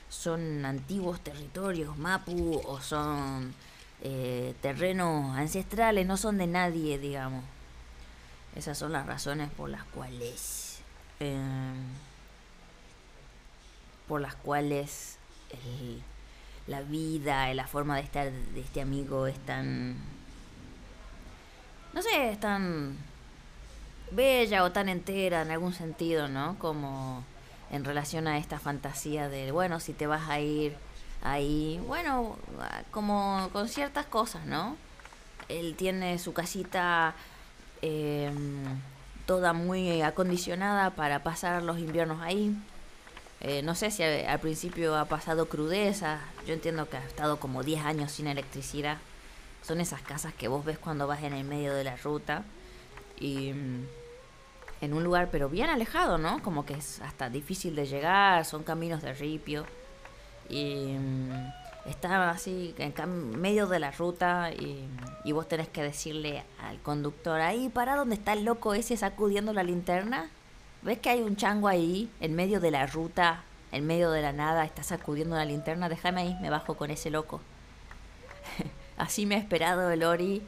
son 0.10 0.66
antiguos 0.66 1.20
territorios 1.22 1.98
mapu 1.98 2.62
o 2.66 2.80
son 2.82 3.54
eh, 4.02 4.54
terrenos 4.62 5.36
ancestrales, 5.38 6.06
no 6.06 6.18
son 6.18 6.38
de 6.38 6.48
nadie, 6.48 6.98
digamos. 7.00 7.44
Esas 8.56 8.78
son 8.78 8.94
las 8.94 9.06
razones 9.06 9.50
por 9.52 9.70
las 9.70 9.84
cuales 9.86 10.80
eh, 11.20 11.38
por 14.10 14.20
las 14.20 14.36
cuales 14.36 15.18
la 16.68 16.82
vida, 16.82 17.54
la 17.54 17.68
forma 17.68 17.96
de 17.96 18.02
estar 18.02 18.32
de 18.32 18.60
este 18.60 18.82
amigo 18.82 19.28
es 19.28 19.40
tan... 19.46 19.96
No 21.94 22.02
sé, 22.02 22.32
es 22.32 22.40
tan 22.40 22.98
bella 24.12 24.64
o 24.64 24.72
tan 24.72 24.90
entera 24.90 25.44
en 25.44 25.52
algún 25.52 25.74
sentido, 25.74 26.28
¿no? 26.28 26.58
Como 26.60 27.24
en 27.72 27.86
relación 27.86 28.28
a 28.28 28.40
esta 28.40 28.60
fantasía 28.60 29.30
de, 29.30 29.52
bueno, 29.52 29.80
si 29.80 29.94
te 29.94 30.08
vas 30.08 30.28
a 30.28 30.40
ir 30.40 30.76
ahí, 31.22 31.80
bueno, 31.86 32.36
como 32.92 33.50
con 33.54 33.70
ciertas 33.70 34.08
cosas, 34.08 34.46
¿no? 34.46 34.76
Él 35.50 35.76
tiene 35.76 36.18
su 36.20 36.34
casita 36.34 37.14
em, 37.82 38.64
toda 39.26 39.54
muy 39.54 40.02
acondicionada 40.02 40.92
para 40.92 41.22
pasar 41.24 41.62
los 41.64 41.78
inviernos 41.78 42.22
ahí. 42.22 42.56
Eh, 43.42 43.62
no 43.62 43.74
sé 43.74 43.90
si 43.90 44.04
al, 44.04 44.40
principio 44.40 44.98
ha 44.98 45.06
pasado 45.06 45.48
crudeza. 45.48 46.20
Yo 46.46 46.54
entiendo 46.54 46.90
que 46.90 46.98
ha 46.98 47.06
estado 47.06 47.40
como 47.40 47.64
10 47.64 47.86
años 47.86 48.12
sin 48.12 48.28
electricidad. 48.28 48.98
Son 49.62 49.80
esas 49.82 50.02
casas 50.02 50.34
que 50.34 50.48
vos 50.48 50.66
ves 50.66 50.78
cuando 50.78 51.08
vas 51.08 51.24
en 51.24 51.34
el 51.34 51.46
medio 51.46 51.74
de 51.74 51.84
la 51.84 51.96
ruta. 51.98 52.44
Y, 53.20 53.54
en 54.82 54.94
un 54.94 55.04
lugar 55.04 55.30
pero 55.32 55.50
bien 55.50 55.70
alejado, 55.70 56.18
¿no? 56.18 56.42
Como 56.42 56.66
que 56.66 56.74
es 56.74 57.02
hasta 57.02 57.30
difícil 57.30 57.76
de 57.76 57.86
llegar, 57.86 58.46
son 58.46 58.64
caminos 58.64 59.02
de 59.02 59.14
ripio. 59.14 59.66
Y 60.50 60.96
mm, 60.98 61.52
está 61.86 62.32
así 62.32 62.74
en 62.78 63.40
medio 63.40 63.68
de 63.68 63.80
la 63.80 63.92
ruta 63.92 64.52
y, 64.52 64.88
y, 65.24 65.32
vos 65.32 65.48
tenés 65.48 65.68
que 65.68 65.84
decirle 65.84 66.44
al 66.64 66.80
conductor, 66.82 67.42
ahí 67.42 67.70
para 67.70 67.96
donde 67.96 68.16
está 68.16 68.34
el 68.34 68.46
loco 68.46 68.74
ese 68.74 68.98
sacudiendo 68.98 69.54
la 69.54 69.64
linterna. 69.64 70.30
¿Ves 70.82 71.00
que 71.00 71.10
hay 71.10 71.22
un 71.22 71.36
chango 71.36 71.68
ahí 71.68 72.10
en 72.22 72.36
medio 72.36 72.60
de 72.60 72.72
la 72.72 72.86
ruta, 72.86 73.44
en 73.72 73.86
medio 73.86 74.12
de 74.12 74.22
la 74.22 74.32
nada, 74.32 74.64
está 74.64 74.82
sacudiendo 74.84 75.36
la 75.36 75.46
linterna? 75.46 75.90
Déjame 75.90 76.22
ahí, 76.22 76.38
me 76.42 76.50
bajo 76.50 76.76
con 76.76 76.90
ese 76.90 77.10
loco. 77.10 77.42
así 78.98 79.26
me 79.26 79.36
ha 79.36 79.40
esperado 79.40 79.92
el 79.92 80.04
Ori 80.04 80.42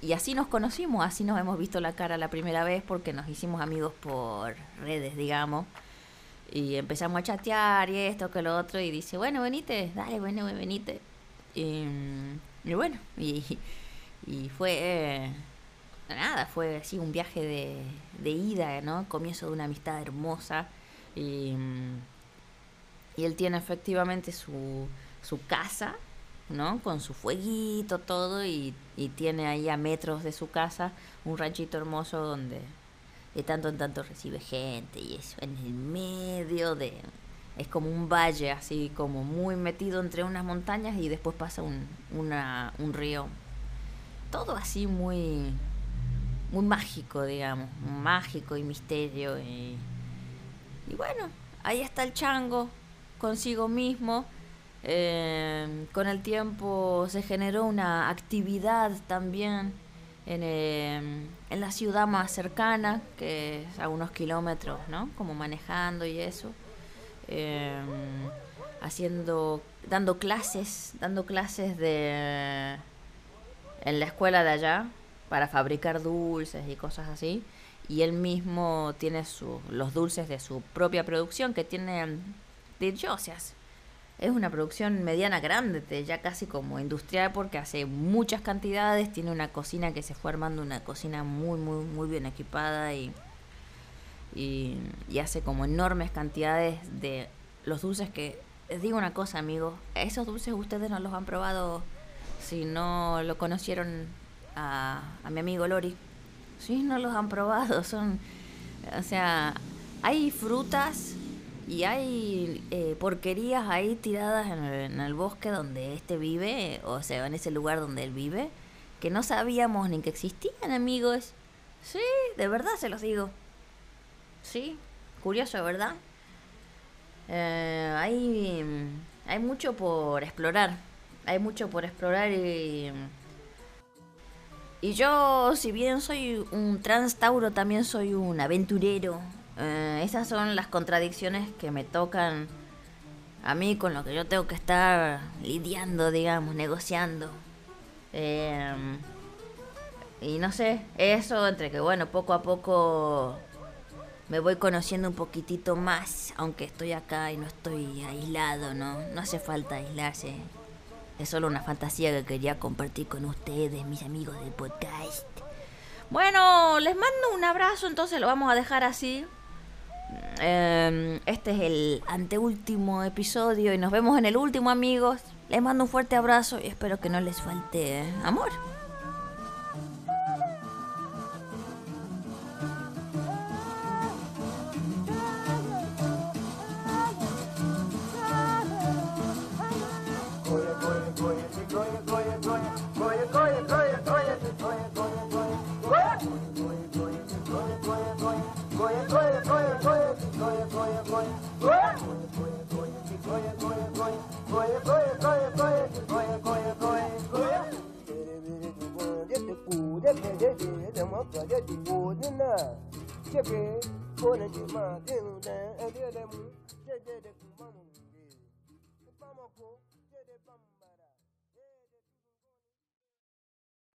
y 0.00 0.12
así 0.12 0.34
nos 0.34 0.46
conocimos, 0.46 1.04
así 1.04 1.22
nos 1.24 1.38
hemos 1.38 1.58
visto 1.58 1.80
la 1.80 1.92
cara 1.92 2.16
la 2.16 2.28
primera 2.28 2.64
vez 2.64 2.82
porque 2.86 3.12
nos 3.12 3.28
hicimos 3.28 3.60
amigos 3.60 3.92
por 4.00 4.56
redes, 4.82 5.16
digamos. 5.16 5.66
Y 6.50 6.76
empezamos 6.76 7.18
a 7.18 7.22
chatear 7.22 7.90
y 7.90 7.96
esto, 7.98 8.30
que 8.30 8.42
lo 8.42 8.56
otro. 8.56 8.80
Y 8.80 8.90
dice, 8.90 9.18
bueno, 9.18 9.42
venite, 9.42 9.90
dale, 9.94 10.20
bueno, 10.20 10.44
venite. 10.46 11.00
Y, 11.54 11.84
y 12.64 12.74
bueno, 12.74 12.96
y, 13.18 13.58
y 14.26 14.48
fue... 14.48 14.78
Eh, 14.80 15.32
nada, 16.08 16.46
fue 16.46 16.76
así 16.76 16.98
un 16.98 17.12
viaje 17.12 17.42
de, 17.42 17.82
de 18.18 18.30
ida, 18.30 18.80
¿no? 18.80 19.06
Comienzo 19.08 19.46
de 19.46 19.52
una 19.52 19.64
amistad 19.64 20.00
hermosa. 20.00 20.68
Y, 21.14 21.54
y 23.16 23.24
él 23.24 23.36
tiene 23.36 23.58
efectivamente 23.58 24.32
su, 24.32 24.88
su 25.22 25.44
casa 25.46 25.96
¿no? 26.50 26.78
Con 26.80 27.00
su 27.00 27.14
fueguito, 27.14 27.98
todo, 27.98 28.44
y, 28.44 28.74
y, 28.96 29.08
tiene 29.08 29.46
ahí 29.46 29.68
a 29.70 29.78
metros 29.78 30.22
de 30.22 30.30
su 30.30 30.50
casa 30.50 30.92
un 31.24 31.38
ranchito 31.38 31.78
hermoso 31.78 32.18
donde 32.18 32.60
de 33.34 33.42
tanto 33.42 33.68
en 33.68 33.78
tanto 33.78 34.02
recibe 34.02 34.38
gente 34.38 35.00
y 35.00 35.16
eso, 35.16 35.36
en 35.40 35.56
el 35.56 35.72
medio 35.72 36.74
de... 36.74 36.92
Es 37.56 37.68
como 37.68 37.88
un 37.88 38.08
valle, 38.08 38.50
así 38.50 38.90
como 38.96 39.22
muy 39.22 39.54
metido 39.54 40.00
entre 40.00 40.24
unas 40.24 40.44
montañas 40.44 40.96
y 40.96 41.08
después 41.08 41.36
pasa 41.36 41.62
un, 41.62 41.86
un 42.10 42.92
río. 42.92 43.28
Todo 44.32 44.56
así 44.56 44.88
muy, 44.88 45.52
muy 46.54 46.64
mágico, 46.64 47.24
digamos, 47.24 47.68
mágico 47.84 48.56
y 48.56 48.62
misterio. 48.62 49.38
Y, 49.38 49.76
bueno, 50.96 51.28
ahí 51.64 51.80
está 51.80 52.04
el 52.04 52.14
chango 52.14 52.68
consigo 53.18 53.68
mismo 53.68 54.24
eh, 54.86 55.86
con 55.92 56.06
el 56.06 56.20
tiempo 56.20 57.06
se 57.08 57.22
generó 57.22 57.64
una 57.64 58.10
actividad 58.10 58.92
también 59.06 59.72
en, 60.26 60.42
eh, 60.42 61.26
en, 61.48 61.60
la 61.60 61.70
ciudad 61.70 62.06
más 62.06 62.30
cercana, 62.30 63.00
que 63.16 63.62
es 63.62 63.78
a 63.78 63.88
unos 63.88 64.10
kilómetros, 64.10 64.78
¿no? 64.88 65.08
Como 65.16 65.32
manejando 65.34 66.04
y 66.04 66.20
eso. 66.20 66.50
Eh, 67.28 67.80
haciendo, 68.82 69.62
dando 69.88 70.18
clases, 70.18 70.92
dando 71.00 71.24
clases 71.24 71.78
de 71.78 72.76
en 73.80 74.00
la 74.00 74.06
escuela 74.06 74.44
de 74.44 74.50
allá 74.50 74.86
para 75.34 75.48
fabricar 75.48 76.00
dulces 76.00 76.62
y 76.68 76.76
cosas 76.76 77.08
así. 77.08 77.42
Y 77.88 78.02
él 78.02 78.12
mismo 78.12 78.94
tiene 78.98 79.24
su, 79.24 79.60
los 79.68 79.92
dulces 79.92 80.28
de 80.28 80.38
su 80.38 80.60
propia 80.60 81.04
producción 81.04 81.54
que 81.54 81.64
tiene 81.64 82.06
de 82.78 82.94
es 84.20 84.30
una 84.30 84.48
producción 84.48 85.02
mediana 85.02 85.40
grande, 85.40 86.04
ya 86.04 86.22
casi 86.22 86.46
como 86.46 86.78
industrial 86.78 87.32
porque 87.32 87.58
hace 87.58 87.84
muchas 87.84 88.42
cantidades, 88.42 89.12
tiene 89.12 89.32
una 89.32 89.48
cocina 89.48 89.92
que 89.92 90.04
se 90.04 90.14
fue 90.14 90.30
armando, 90.30 90.62
una 90.62 90.84
cocina 90.84 91.24
muy, 91.24 91.58
muy, 91.58 91.84
muy 91.84 92.08
bien 92.08 92.26
equipada 92.26 92.94
y, 92.94 93.12
y, 94.36 94.78
hace 95.20 95.40
como 95.40 95.64
enormes 95.64 96.12
cantidades 96.12 96.78
de 97.00 97.28
los 97.64 97.82
dulces 97.82 98.08
que, 98.08 98.38
les 98.68 98.80
digo 98.82 98.98
una 98.98 99.12
cosa 99.12 99.40
amigos, 99.40 99.74
esos 99.96 100.26
dulces 100.26 100.54
ustedes 100.54 100.90
no 100.90 101.00
los 101.00 101.12
han 101.12 101.24
probado 101.24 101.82
si 102.40 102.64
no 102.64 103.20
lo 103.24 103.36
conocieron 103.36 104.06
a, 104.56 105.02
mi 105.30 105.40
amigo 105.40 105.66
Lori. 105.66 105.96
Sí, 106.58 106.82
no 106.82 106.98
los 106.98 107.14
han 107.14 107.28
probado, 107.28 107.84
son, 107.84 108.18
o 108.96 109.02
sea, 109.02 109.54
hay 110.02 110.30
frutas 110.30 111.14
y 111.66 111.84
hay 111.84 112.62
eh, 112.70 112.96
porquerías 112.98 113.68
ahí 113.68 113.96
tiradas 113.96 114.46
en 114.46 115.00
el, 115.00 115.14
bosque 115.14 115.50
donde 115.50 115.94
este 115.94 116.16
vive, 116.16 116.80
o 116.84 117.02
sea, 117.02 117.26
en 117.26 117.34
ese 117.34 117.50
lugar 117.50 117.80
donde 117.80 118.04
él 118.04 118.12
vive, 118.12 118.50
que 119.00 119.10
no 119.10 119.22
sabíamos 119.22 119.88
ni 119.88 120.00
que 120.00 120.10
existían, 120.10 120.72
amigos. 120.72 121.32
Sí, 121.82 122.00
de 122.36 122.48
verdad 122.48 122.72
se 122.78 122.88
los 122.88 123.00
digo. 123.00 123.30
Sí, 124.42 124.78
curioso, 125.22 125.62
¿verdad? 125.64 125.94
Eh, 127.28 127.94
hay, 127.96 128.64
hay 129.26 129.38
mucho 129.38 129.74
por 129.74 130.22
explorar. 130.22 130.76
Hay 131.26 131.38
mucho 131.38 131.68
por 131.68 131.84
explorar 131.84 132.30
y... 132.30 132.92
Y 134.84 134.92
yo, 134.92 135.56
si 135.56 135.72
bien 135.72 136.02
soy 136.02 136.46
un 136.50 136.82
trans 136.82 137.16
tauro, 137.16 137.52
también 137.52 137.86
soy 137.86 138.12
un 138.12 138.38
aventurero, 138.38 139.18
eh, 139.56 140.02
esas 140.04 140.28
son 140.28 140.54
las 140.56 140.66
contradicciones 140.66 141.48
que 141.58 141.70
me 141.70 141.84
tocan 141.84 142.48
a 143.42 143.54
mí 143.54 143.76
con 143.76 143.94
lo 143.94 144.04
que 144.04 144.14
yo 144.14 144.26
tengo 144.26 144.46
que 144.46 144.54
estar 144.54 145.20
lidiando, 145.42 146.10
digamos, 146.10 146.54
negociando. 146.54 147.30
Eh, 148.12 148.74
y 150.20 150.36
no 150.36 150.52
sé, 150.52 150.82
eso 150.98 151.48
entre 151.48 151.70
que, 151.70 151.80
bueno, 151.80 152.08
poco 152.08 152.34
a 152.34 152.42
poco 152.42 153.38
me 154.28 154.38
voy 154.38 154.56
conociendo 154.56 155.08
un 155.08 155.14
poquitito 155.14 155.76
más, 155.76 156.34
aunque 156.36 156.64
estoy 156.64 156.92
acá 156.92 157.32
y 157.32 157.38
no 157.38 157.46
estoy 157.46 158.02
aislado, 158.02 158.74
¿no? 158.74 159.00
No 159.14 159.22
hace 159.22 159.38
falta 159.38 159.76
aislarse. 159.76 160.34
Es 161.18 161.28
solo 161.28 161.46
una 161.46 161.62
fantasía 161.62 162.10
que 162.10 162.24
quería 162.24 162.58
compartir 162.58 163.06
con 163.06 163.24
ustedes, 163.24 163.84
mis 163.86 164.02
amigos 164.02 164.38
del 164.40 164.50
podcast. 164.50 165.26
Bueno, 166.10 166.80
les 166.80 166.94
mando 166.94 167.34
un 167.34 167.44
abrazo, 167.44 167.86
entonces 167.86 168.20
lo 168.20 168.26
vamos 168.26 168.50
a 168.50 168.54
dejar 168.54 168.84
así. 168.84 169.24
Em, 170.40 171.20
este 171.26 171.52
es 171.52 171.60
el 171.60 172.02
anteúltimo 172.06 173.02
episodio 173.04 173.72
y 173.72 173.78
nos 173.78 173.90
vemos 173.90 174.18
en 174.18 174.26
el 174.26 174.36
último, 174.36 174.70
amigos. 174.70 175.20
Les 175.48 175.62
mando 175.62 175.84
un 175.84 175.90
fuerte 175.90 176.16
abrazo 176.16 176.58
y 176.60 176.66
espero 176.66 176.98
que 177.00 177.08
no 177.08 177.20
les 177.20 177.40
falte 177.40 178.04
amor. 178.24 178.50